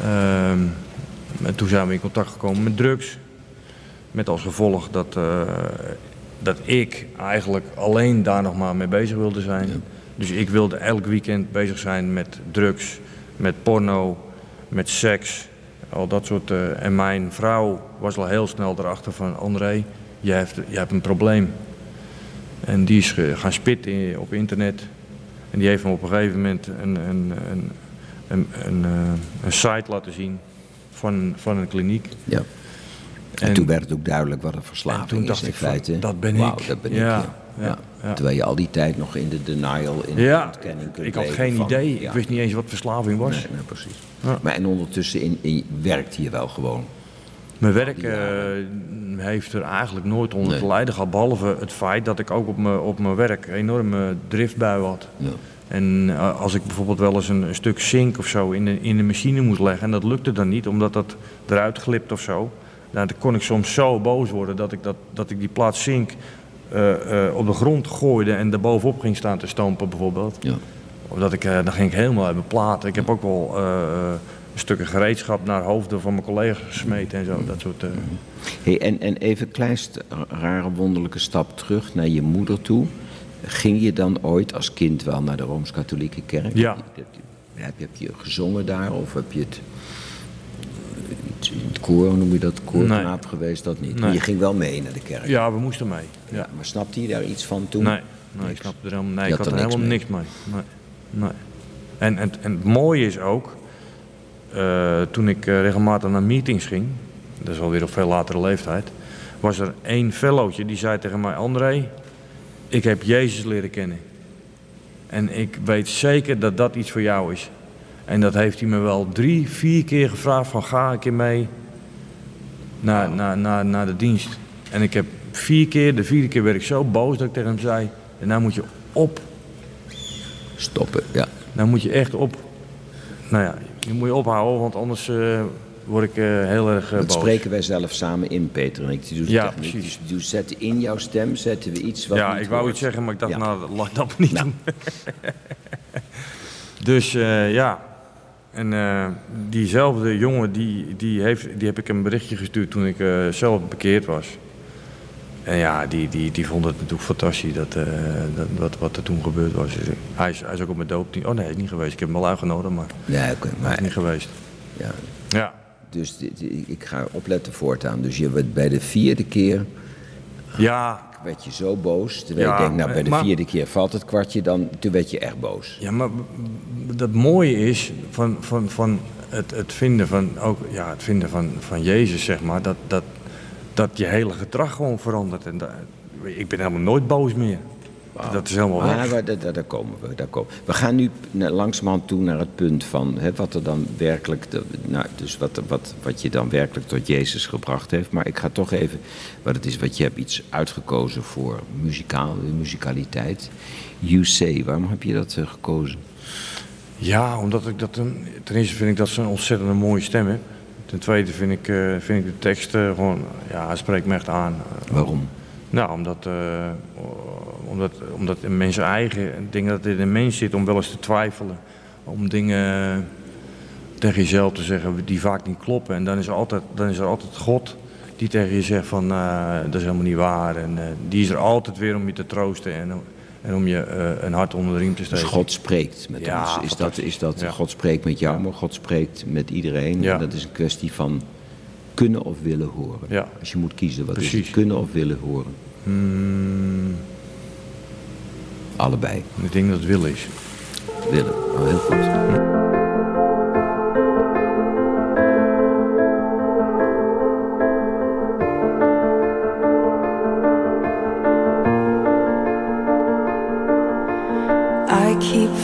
Ehm, 0.00 0.58
en 1.44 1.54
toen 1.54 1.68
zijn 1.68 1.86
we 1.86 1.92
in 1.92 2.00
contact 2.00 2.30
gekomen 2.30 2.62
met 2.62 2.76
drugs. 2.76 3.18
Met 4.10 4.28
als 4.28 4.42
gevolg 4.42 4.90
dat, 4.90 5.16
eh, 5.16 5.42
dat 6.38 6.58
ik 6.64 7.06
eigenlijk 7.18 7.66
alleen 7.74 8.22
daar 8.22 8.42
nog 8.42 8.56
maar 8.56 8.76
mee 8.76 8.86
bezig 8.86 9.16
wilde 9.16 9.40
zijn. 9.40 9.82
Dus 10.16 10.30
ik 10.30 10.50
wilde 10.50 10.76
elk 10.76 11.06
weekend 11.06 11.52
bezig 11.52 11.78
zijn 11.78 12.12
met 12.12 12.38
drugs, 12.50 12.98
met 13.36 13.54
porno, 13.62 14.30
met 14.68 14.88
seks. 14.88 15.48
Al 15.88 16.06
dat 16.06 16.26
soort. 16.26 16.50
eh, 16.50 16.84
en 16.84 16.94
mijn 16.94 17.32
vrouw 17.32 17.80
was 17.98 18.16
al 18.16 18.26
heel 18.26 18.46
snel 18.46 18.74
erachter 18.78 19.12
van 19.12 19.38
André, 19.38 19.84
je 20.20 20.32
hebt, 20.32 20.54
je 20.68 20.78
hebt 20.78 20.92
een 20.92 21.00
probleem. 21.00 21.52
En 22.68 22.84
die 22.84 22.98
is 22.98 23.12
ge- 23.12 23.32
gaan 23.36 23.52
spitten 23.52 24.18
op 24.18 24.32
internet. 24.32 24.82
En 25.50 25.58
die 25.58 25.68
heeft 25.68 25.84
me 25.84 25.90
op 25.90 26.02
een 26.02 26.08
gegeven 26.08 26.36
moment 26.36 26.66
een, 26.82 26.96
een, 26.96 27.32
een, 27.50 27.70
een, 28.28 28.46
een, 28.66 28.84
eh, 28.84 28.90
een 29.44 29.52
site 29.52 29.84
laten 29.88 30.12
zien 30.12 30.38
van, 30.90 31.32
van 31.36 31.56
een 31.56 31.68
kliniek. 31.68 32.08
Ja. 32.24 32.42
En, 33.34 33.48
En- 33.48 33.54
toen 33.54 33.66
werd 33.66 33.82
het 33.82 33.92
ook 33.92 34.04
duidelijk 34.04 34.42
wat 34.42 34.54
een 34.54 34.62
verslaving 34.62 35.02
en 35.02 35.08
toen 35.16 35.26
dacht 35.26 35.38
is 35.42 35.46
in 35.48 35.52
ik 35.52 35.58
van, 35.58 35.68
feite. 35.68 35.98
dat 35.98 36.20
ben 36.20 36.36
Wauw, 36.36 36.56
ik. 36.58 36.66
dat 36.66 36.82
ben 36.82 36.90
ik, 36.92 36.96
ja. 36.98 37.04
ja, 37.06 37.34
Ja. 37.60 37.78
ja. 38.02 38.12
Terwijl 38.12 38.36
je 38.36 38.44
al 38.44 38.54
die 38.54 38.70
tijd 38.70 38.98
nog 38.98 39.16
in 39.16 39.28
de 39.28 39.42
denial, 39.42 40.02
in 40.06 40.14
de 40.14 40.42
ontkenning 40.46 40.92
kunt 40.92 41.06
ik 41.06 41.14
had 41.14 41.26
geen 41.30 41.54
van- 41.54 41.64
idee. 41.66 41.98
Ik 42.00 42.10
wist 42.10 42.28
niet 42.28 42.38
eens 42.38 42.52
wat 42.52 42.64
verslaving 42.66 43.18
was. 43.18 43.34
Nee, 43.34 43.46
nee, 43.52 43.62
precies. 43.62 43.92
Maar 44.42 44.54
en 44.54 44.66
ondertussen 44.66 45.20
in, 45.20 45.38
in, 45.40 45.64
werkte 45.82 46.22
je 46.22 46.30
wel 46.30 46.48
gewoon. 46.48 46.84
Mijn 47.58 47.72
werk 47.72 48.02
eh, 48.02 48.16
heeft 49.16 49.52
er 49.52 49.62
eigenlijk 49.62 50.06
nooit 50.06 50.34
onder 50.34 50.50
Nee. 50.50 50.60
te 50.60 50.66
lijden 50.66 50.94
gehad. 50.94 51.10
Behalve 51.10 51.56
het 51.60 51.72
feit 51.72 52.04
dat 52.04 52.18
ik 52.18 52.30
ook 52.30 52.48
op 52.48 52.56
mijn, 52.56 52.78
op 52.78 52.98
mijn 52.98 53.14
werk 53.14 53.46
enorme 53.46 54.14
driftbui 54.28 54.82
had. 54.82 55.08
Ja. 55.16 55.28
En 55.68 56.06
eh, 56.10 56.40
als 56.40 56.54
ik 56.54 56.64
bijvoorbeeld 56.64 56.98
wel 56.98 57.14
eens 57.14 57.28
een, 57.28 57.42
een 57.42 57.54
stuk 57.54 57.80
zink 57.80 58.18
of 58.18 58.26
zo 58.26 58.50
in 58.50 58.64
de, 58.64 58.80
in 58.80 58.96
de 58.96 59.02
machine 59.02 59.40
moest 59.40 59.60
leggen. 59.60 59.82
En 59.84 59.90
dat 59.90 60.04
lukte 60.04 60.32
dan 60.32 60.48
niet, 60.48 60.66
omdat 60.68 60.92
dat 60.92 61.16
eruit 61.48 61.78
glipt 61.78 62.12
of 62.12 62.20
zo. 62.20 62.50
Nou, 62.90 63.06
dan 63.06 63.16
kon 63.18 63.34
ik 63.34 63.42
soms 63.42 63.74
zo 63.74 64.00
boos 64.00 64.30
worden 64.30 64.56
dat 64.56 64.72
ik, 64.72 64.82
dat, 64.82 64.96
dat 65.12 65.30
ik 65.30 65.38
die 65.38 65.48
plaat 65.48 65.76
zink 65.76 66.10
eh, 66.68 67.26
eh, 67.26 67.36
op 67.36 67.46
de 67.46 67.52
grond 67.52 67.86
gooide. 67.86 68.32
En 68.32 68.52
er 68.52 68.60
bovenop 68.60 69.00
ging 69.00 69.16
staan 69.16 69.38
te 69.38 69.46
stampen 69.46 69.88
bijvoorbeeld. 69.88 70.36
Ja. 70.40 70.54
Of 71.08 71.18
dat 71.18 71.32
ik, 71.32 71.44
eh, 71.44 71.52
dan 71.64 71.72
ging 71.72 71.90
ik 71.90 71.96
helemaal 71.96 72.24
uit 72.24 72.34
mijn 72.34 72.46
plaat. 72.46 72.84
Ik 72.84 72.94
heb 72.94 73.08
ook 73.08 73.22
wel 73.22 73.52
eh, 73.56 73.62
eh, 73.62 74.14
stukken 74.58 74.86
gereedschap 74.86 75.44
naar 75.46 75.62
hoofden 75.62 76.00
van 76.00 76.12
mijn 76.12 76.24
collega's 76.24 76.62
gesmeten 76.66 77.18
en 77.18 77.24
zo. 77.24 77.44
Dat 77.46 77.60
soort, 77.60 77.82
eh, 77.82 77.88
Hey, 78.62 78.80
en, 78.80 79.00
en 79.00 79.16
even 79.16 79.46
een 79.46 79.52
klein 79.52 79.78
st- 79.78 80.04
rare 80.28 80.70
wonderlijke 80.70 81.18
stap 81.18 81.56
terug 81.58 81.94
naar 81.94 82.08
je 82.08 82.22
moeder 82.22 82.60
toe. 82.62 82.86
Ging 83.42 83.80
je 83.82 83.92
dan 83.92 84.18
ooit 84.22 84.54
als 84.54 84.72
kind 84.72 85.02
wel 85.04 85.22
naar 85.22 85.36
de 85.36 85.42
Rooms-Katholieke 85.42 86.22
kerk? 86.26 86.56
Ja. 86.56 86.76
Heb 86.76 86.84
je, 86.94 87.02
heb 87.54 87.72
je, 87.76 87.82
heb 87.82 87.96
je 87.96 88.10
gezongen 88.16 88.66
daar 88.66 88.92
of 88.92 89.14
heb 89.14 89.32
je 89.32 89.40
het... 89.40 89.60
In 91.52 91.60
het 91.68 91.80
koor, 91.80 92.16
noem 92.16 92.32
je 92.32 92.38
dat? 92.38 92.60
Koorknaap 92.64 93.26
geweest, 93.26 93.64
dat 93.64 93.80
niet. 93.80 94.00
Nee. 94.00 94.12
je 94.12 94.20
ging 94.20 94.38
wel 94.38 94.54
mee 94.54 94.82
naar 94.82 94.92
de 94.92 95.00
kerk. 95.00 95.26
Ja, 95.26 95.52
we 95.52 95.58
moesten 95.58 95.88
mee. 95.88 96.04
Ja. 96.30 96.36
Ja, 96.36 96.46
Maar 96.56 96.64
snapte 96.64 97.02
je 97.02 97.08
daar 97.08 97.24
iets 97.24 97.44
van 97.44 97.66
toen? 97.68 97.82
Nee, 97.82 97.92
nee 98.32 98.42
ik 98.42 98.46
Niks. 98.48 98.60
snap 98.60 98.74
er 98.82 98.90
helemaal, 98.90 99.12
nee, 99.12 99.30
ik 99.32 99.36
had 99.36 99.46
er 99.46 99.52
er 99.52 99.58
niks 99.58 99.74
helemaal 99.74 99.88
mee. 99.88 99.98
niks 99.98 100.10
mee. 100.10 100.22
Nee, 100.54 100.62
nee. 101.10 101.30
En, 101.98 102.18
en, 102.18 102.32
en 102.42 102.52
het 102.52 102.64
mooie 102.64 103.06
is 103.06 103.18
ook, 103.18 103.56
toen 105.10 105.28
ik 105.28 105.46
eh, 105.46 105.60
regelmatig 105.60 106.10
naar 106.10 106.22
meetings 106.22 106.66
ging, 106.66 106.86
dat 107.42 107.54
is 107.54 107.60
alweer 107.60 107.82
op 107.82 107.92
veel 107.92 108.08
latere 108.08 108.40
leeftijd, 108.40 108.90
was 109.40 109.58
er 109.58 109.74
één 109.82 110.12
fellowtje 110.12 110.64
die 110.64 110.76
zei 110.76 110.98
tegen 110.98 111.20
mij, 111.20 111.34
André, 111.34 111.88
ik 112.68 112.84
heb 112.84 113.02
Jezus 113.02 113.44
leren 113.44 113.70
kennen. 113.70 113.98
En 115.06 115.38
ik 115.38 115.58
weet 115.64 115.88
zeker 115.88 116.38
dat 116.38 116.56
dat 116.56 116.74
iets 116.74 116.90
voor 116.90 117.02
jou 117.02 117.32
is. 117.32 117.50
En 118.04 118.20
dat 118.20 118.34
heeft 118.34 118.60
hij 118.60 118.68
me 118.68 118.78
wel 118.78 119.08
drie, 119.12 119.48
vier 119.48 119.84
keer 119.84 120.10
gevraagd 120.10 120.50
van 120.50 120.62
ga 120.62 120.92
een 120.92 120.98
keer 120.98 121.12
mee 121.12 121.48
naar, 122.80 123.10
naar, 123.10 123.38
naar, 123.38 123.64
naar 123.64 123.86
de 123.86 123.96
dienst. 123.96 124.38
En 124.70 124.82
ik 124.82 124.94
heb 124.94 125.06
vier 125.30 125.68
keer, 125.68 125.94
de 125.94 126.04
vierde 126.04 126.28
keer 126.28 126.42
werd 126.42 126.56
ik 126.56 126.62
zo 126.62 126.84
boos 126.84 127.18
dat 127.18 127.26
ik 127.26 127.32
tegen 127.32 127.48
hem 127.48 127.58
zei, 127.58 127.88
en 128.20 128.28
nou 128.28 128.40
moet 128.40 128.54
je 128.54 128.62
op, 128.92 129.20
Stoppen, 130.56 131.02
ja. 131.12 131.26
nou 131.52 131.68
moet 131.68 131.82
je 131.82 131.92
echt 131.92 132.14
op. 132.14 132.36
Nou 133.28 133.44
ja, 133.44 133.54
je 133.88 133.94
moet 133.94 134.08
je 134.08 134.14
ophouden, 134.14 134.60
want 134.60 134.74
anders 134.74 135.08
eh, 135.08 135.40
word 135.84 136.04
ik 136.04 136.16
eh, 136.16 136.24
heel 136.24 136.70
erg 136.70 136.84
eh, 136.92 136.98
Dat 136.98 137.06
boos. 137.06 137.16
spreken 137.16 137.50
wij 137.50 137.62
zelf 137.62 137.92
samen 137.92 138.28
in, 138.30 138.50
Peter 138.52 138.84
en 138.84 138.90
ik. 138.90 139.08
Die 139.08 139.30
Ja, 139.30 139.48
techniek. 139.48 139.70
precies. 139.70 139.98
Dus 140.02 140.08
die 140.08 140.20
zetten 140.20 140.60
in 140.60 140.80
jouw 140.80 140.96
stem 140.98 141.36
zetten 141.36 141.72
we 141.72 141.80
iets 141.80 142.06
wat 142.06 142.18
ja, 142.18 142.38
ik 142.38 142.48
wou 142.48 142.60
hoort. 142.60 142.72
iets 142.72 142.80
zeggen, 142.80 143.04
maar 143.04 143.12
ik 143.14 143.18
dacht, 143.20 143.32
Ja. 143.32 143.38
nou, 143.38 143.70
laat 143.70 143.94
dat 143.94 144.18
niet 144.18 144.32
Nou. 144.32 144.44
doen. 144.64 144.74
dus 146.84 147.12
ja, 147.52 147.82
en 148.50 148.74
diezelfde 149.48 150.18
jongen, 150.18 150.52
die, 150.52 150.96
die, 150.96 151.22
heeft, 151.22 151.46
die 151.58 151.66
heb 151.68 151.78
ik 151.78 151.88
een 151.88 152.02
berichtje 152.02 152.36
gestuurd 152.36 152.70
toen 152.70 152.86
ik 152.86 152.96
zelf 153.30 153.68
bekeerd 153.68 154.04
was. 154.04 154.26
En 155.48 155.56
ja, 155.56 155.86
die, 155.86 156.08
die, 156.08 156.30
die 156.30 156.46
vond 156.46 156.64
het 156.64 156.74
natuurlijk 156.74 157.02
fantastisch 157.02 157.52
dat, 157.54 157.74
eh, 157.74 157.84
dat, 158.36 158.46
wat, 158.58 158.78
wat 158.78 158.96
er 158.96 159.02
toen 159.02 159.22
gebeurd 159.22 159.52
was. 159.52 159.74
Dus, 159.74 159.86
hij, 160.14 160.30
is, 160.30 160.40
hij 160.40 160.54
is 160.54 160.60
ook 160.60 160.68
op 160.68 160.76
mijn 160.76 160.88
doop. 160.88 161.16
Oh 161.26 161.34
nee, 161.34 161.44
hij 161.44 161.50
is 161.54 161.56
niet 161.60 161.68
geweest. 161.68 161.92
Ik 161.92 161.98
heb 162.00 162.08
hem 162.08 162.16
al 162.18 162.26
uitgenodigd, 162.26 162.74
maar 162.74 162.86
Ja, 163.04 163.30
oké, 163.30 163.48
hij 163.48 163.50
is 163.56 163.62
maar 163.62 163.82
niet 163.82 163.92
geweest. 163.92 164.28
ja, 164.76 164.90
Ja, 165.28 165.54
dus 165.90 166.16
ik 166.66 166.84
ga 166.84 167.06
opletten 167.10 167.52
voortaan. 167.52 168.00
Dus 168.00 168.16
je 168.16 168.30
wordt 168.30 168.54
bij 168.54 168.68
de 168.68 168.80
vierde 168.80 169.24
keer 169.24 169.64
ja 170.56 171.06
werd 171.24 171.44
je 171.44 171.52
zo 171.52 171.76
boos. 171.76 172.24
Terwijl 172.24 172.48
Ja, 172.48 172.54
je 172.54 172.60
denkt, 172.60 172.76
nou 172.76 172.92
bij 172.92 173.02
de 173.02 173.10
maar- 173.10 173.24
vierde 173.24 173.44
keer 173.44 173.66
valt 173.66 173.92
het 173.92 174.04
kwartje, 174.04 174.42
dan, 174.42 174.68
toen 174.78 174.92
werd 174.92 175.10
je 175.10 175.18
echt 175.18 175.40
boos. 175.40 175.76
Ja, 175.80 175.90
maar 175.90 176.08
dat 176.94 177.12
mooie 177.12 177.56
is 177.68 177.92
van, 178.10 178.36
van, 178.40 178.68
van 178.68 179.00
het, 179.28 179.50
het 179.50 179.72
vinden 179.72 180.08
van 180.08 180.38
ook 180.38 180.58
ja, 180.70 180.90
het 180.90 181.02
vinden 181.02 181.28
van, 181.30 181.50
van 181.58 181.82
Jezus, 181.82 182.24
zeg 182.24 182.40
maar, 182.40 182.62
dat, 182.62 182.76
dat, 182.86 183.02
dat 183.78 183.98
je 183.98 184.06
hele 184.06 184.32
gedrag 184.32 184.72
gewoon 184.72 184.98
verandert. 184.98 185.46
En 185.46 185.58
dat, 185.58 185.70
ik 186.22 186.48
ben 186.48 186.58
helemaal 186.58 186.80
nooit 186.80 187.06
boos 187.06 187.34
meer. 187.34 187.58
Dat 188.32 188.48
is 188.48 188.54
helemaal 188.54 188.80
Maar 188.80 189.10
weg. 189.10 189.24
daar, 189.24 189.52
daar, 189.52 189.64
komen 189.64 189.94
we. 190.00 190.14
Daar 190.14 190.26
komen. 190.26 190.52
we 190.64 190.72
gaan 190.72 190.94
nu 190.94 191.10
langzamerhand 191.32 192.08
toe 192.08 192.20
naar 192.20 192.38
het 192.38 192.54
punt 192.54 192.84
van 192.84 193.18
hè, 193.18 193.32
wat 193.32 193.54
er 193.54 193.62
dan 193.62 193.86
werkelijk, 193.96 194.46
nou, 194.84 195.06
dus 195.16 195.38
wat, 195.38 195.60
wat, 195.68 195.94
wat 196.02 196.22
je 196.22 196.30
dan 196.30 196.48
werkelijk 196.48 196.88
tot 196.88 197.06
Jezus 197.06 197.46
gebracht 197.46 197.90
heeft. 197.90 198.10
Maar 198.10 198.26
ik 198.26 198.38
ga 198.38 198.48
toch 198.52 198.72
even, 198.72 199.00
wat 199.42 199.54
het 199.54 199.66
is, 199.66 199.76
wat 199.76 199.96
je 199.96 200.02
hebt 200.02 200.18
iets 200.18 200.42
uitgekozen 200.48 201.22
voor 201.22 201.60
muzikaal, 201.80 202.36
muzikaliteit. 202.58 203.50
You 203.98 204.24
Say, 204.24 204.64
waarom 204.64 204.88
heb 204.88 205.02
je 205.02 205.12
dat 205.12 205.34
eh, 205.38 205.46
gekozen? 205.46 205.98
Ja, 206.96 207.38
omdat 207.38 207.66
ik 207.66 207.78
dat 207.78 207.96
een, 207.96 208.26
ten 208.44 208.56
eerste 208.56 208.74
vind 208.74 208.90
ik 208.90 208.96
dat 208.96 209.08
ze 209.08 209.20
een 209.20 209.26
ontzettend 209.26 209.74
mooie 209.74 210.02
stem 210.02 210.26
heeft. 210.26 210.42
Ten 210.88 210.98
tweede 210.98 211.32
vind 211.32 211.52
ik, 211.52 211.68
eh, 211.68 211.94
vind 211.98 212.24
ik 212.24 212.32
de 212.32 212.38
tekst 212.38 212.74
eh, 212.74 212.94
gewoon, 212.94 213.24
ja, 213.50 213.66
hij 213.66 213.76
spreekt 213.76 214.06
me 214.06 214.14
echt 214.14 214.28
aan. 214.28 214.56
Waarom? 214.90 215.28
Nou, 215.70 215.92
omdat, 215.92 216.26
eh, 216.26 216.70
omdat, 217.64 217.92
omdat 218.12 218.42
een 218.42 218.56
mens 218.56 218.76
eigen, 218.76 219.22
ik 219.22 219.52
denk 219.52 219.68
dat 219.68 219.84
het 219.84 219.94
in 219.94 220.00
een 220.00 220.12
mens 220.12 220.36
zit 220.36 220.54
om 220.54 220.64
wel 220.64 220.76
eens 220.76 220.90
te 220.90 220.98
twijfelen. 220.98 221.58
Om 222.04 222.28
dingen 222.28 223.06
tegen 223.98 224.22
jezelf 224.22 224.52
te 224.52 224.62
zeggen 224.62 225.04
die 225.04 225.20
vaak 225.20 225.46
niet 225.46 225.58
kloppen. 225.58 225.94
En 225.94 226.04
dan 226.04 226.18
is 226.18 226.26
er 226.26 226.32
altijd, 226.32 226.62
dan 226.74 226.88
is 226.88 226.98
er 226.98 227.06
altijd 227.06 227.36
God 227.36 227.76
die 228.16 228.28
tegen 228.28 228.54
je 228.54 228.62
zegt 228.62 228.86
van 228.86 229.12
eh, 229.12 229.54
dat 229.64 229.74
is 229.74 229.82
helemaal 229.82 230.02
niet 230.02 230.16
waar. 230.16 230.56
En 230.56 230.78
die 231.08 231.22
is 231.22 231.30
er 231.30 231.36
altijd 231.36 231.78
weer 231.78 231.96
om 231.96 232.06
je 232.06 232.12
te 232.12 232.26
troosten 232.26 232.72
en, 232.72 232.92
en 233.42 233.54
om 233.54 233.66
je 233.66 233.78
eh, 233.78 234.22
een 234.26 234.32
hart 234.32 234.54
onder 234.54 234.72
de 234.72 234.78
riem 234.80 234.94
te 234.94 234.96
Dus 234.98 235.06
steken. 235.06 235.26
God 235.26 235.52
spreekt 235.52 236.08
met 236.10 236.24
Ja, 236.24 236.54
ons. 236.56 236.64
Is 236.64 236.76
dat, 236.76 236.98
is 236.98 237.18
dat, 237.18 237.40
Ja. 237.40 237.50
God 237.50 237.70
spreekt 237.70 238.04
met 238.04 238.18
jou, 238.18 238.40
maar 238.40 238.52
God 238.52 238.74
spreekt 238.74 239.24
met 239.26 239.50
iedereen. 239.50 240.02
Ja. 240.02 240.12
En 240.14 240.20
dat 240.20 240.32
is 240.32 240.44
een 240.44 240.52
kwestie 240.52 240.92
van 240.92 241.22
kunnen 241.94 242.22
of 242.22 242.36
willen 242.42 242.68
horen. 242.68 243.26
Als 243.40 243.52
je 243.52 243.58
moet 243.58 243.74
kiezen, 243.74 244.04
wat 244.06 244.16
is 244.16 244.32
het? 244.32 244.50
Kunnen 244.50 244.76
of 244.78 244.92
willen 244.92 245.18
horen? 245.22 245.52
Hmm, 245.82 246.96
Allebei. 248.76 249.22
ik 249.42 249.52
denk 249.52 249.68
dat 249.70 249.78
het 249.78 249.88
wil 249.88 250.04
is. 250.04 250.26
Willen. 251.10 251.34
Oh, 251.34 251.66
heel 251.66 251.78
goed. 251.78 252.67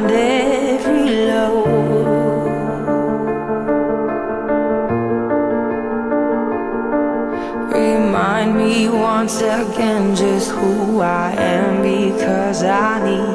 and 0.00 0.10
every 0.10 1.26
low? 1.26 1.64
Remind 7.72 8.56
me 8.56 8.88
once 8.88 9.40
again 9.40 10.14
just 10.16 10.50
who 10.50 11.00
I 11.00 11.32
am 11.32 11.82
because 11.82 12.62
I 12.62 13.04
need 13.04 13.29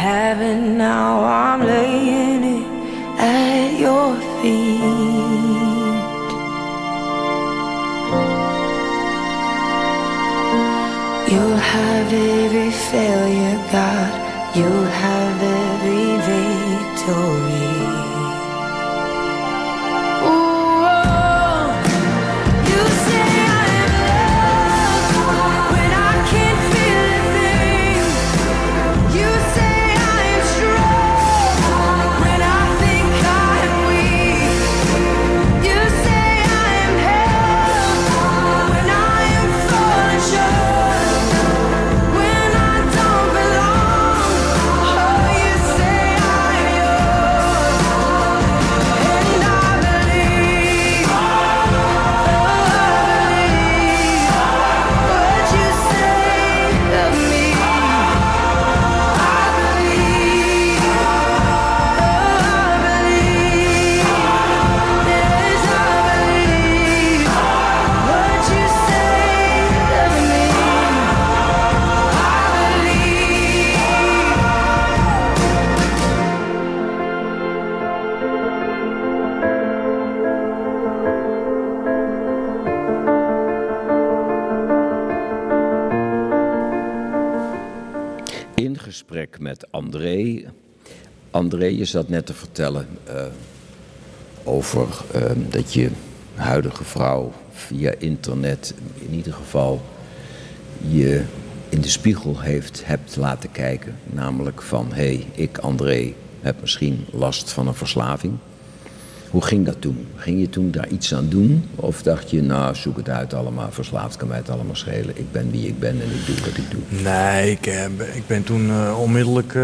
heaven 0.00 0.78
now. 0.78 1.22
I 1.22 1.49
André, 91.30 91.66
je 91.66 91.84
zat 91.84 92.08
net 92.08 92.26
te 92.26 92.34
vertellen 92.34 92.86
eh, 93.04 93.22
over 94.44 94.88
eh, 95.12 95.22
dat 95.48 95.72
je 95.72 95.90
huidige 96.34 96.84
vrouw 96.84 97.32
via 97.52 97.92
internet 97.98 98.74
in 98.94 99.14
ieder 99.14 99.32
geval 99.32 99.82
je 100.88 101.22
in 101.68 101.80
de 101.80 101.88
spiegel 101.88 102.40
heeft, 102.40 102.82
hebt 102.84 103.16
laten 103.16 103.52
kijken. 103.52 103.94
Namelijk 104.04 104.62
van, 104.62 104.86
hé, 104.92 105.14
hey, 105.14 105.26
ik 105.34 105.58
André 105.58 106.12
heb 106.40 106.60
misschien 106.60 107.06
last 107.10 107.50
van 107.50 107.66
een 107.66 107.74
verslaving. 107.74 108.34
Hoe 109.30 109.42
ging 109.42 109.66
dat 109.66 109.80
toen? 109.80 110.06
Ging 110.16 110.40
je 110.40 110.48
toen 110.48 110.70
daar 110.70 110.88
iets 110.88 111.14
aan 111.14 111.28
doen? 111.28 111.64
Of 111.76 112.02
dacht 112.02 112.30
je, 112.30 112.42
nou, 112.42 112.74
zoek 112.74 112.96
het 112.96 113.08
uit 113.08 113.34
allemaal, 113.34 113.70
verslaafd 113.70 114.16
kan 114.16 114.28
mij 114.28 114.36
het 114.36 114.50
allemaal 114.50 114.76
schelen. 114.76 115.18
Ik 115.18 115.32
ben 115.32 115.50
wie 115.50 115.66
ik 115.66 115.78
ben 115.78 116.00
en 116.00 116.10
ik 116.10 116.26
doe 116.26 116.36
wat 116.36 116.56
ik 116.56 116.70
doe. 116.70 117.02
Nee, 117.02 117.50
ik, 117.50 117.66
eh, 117.66 118.16
ik 118.16 118.26
ben 118.26 118.44
toen 118.44 118.66
uh, 118.66 119.00
onmiddellijk... 119.00 119.54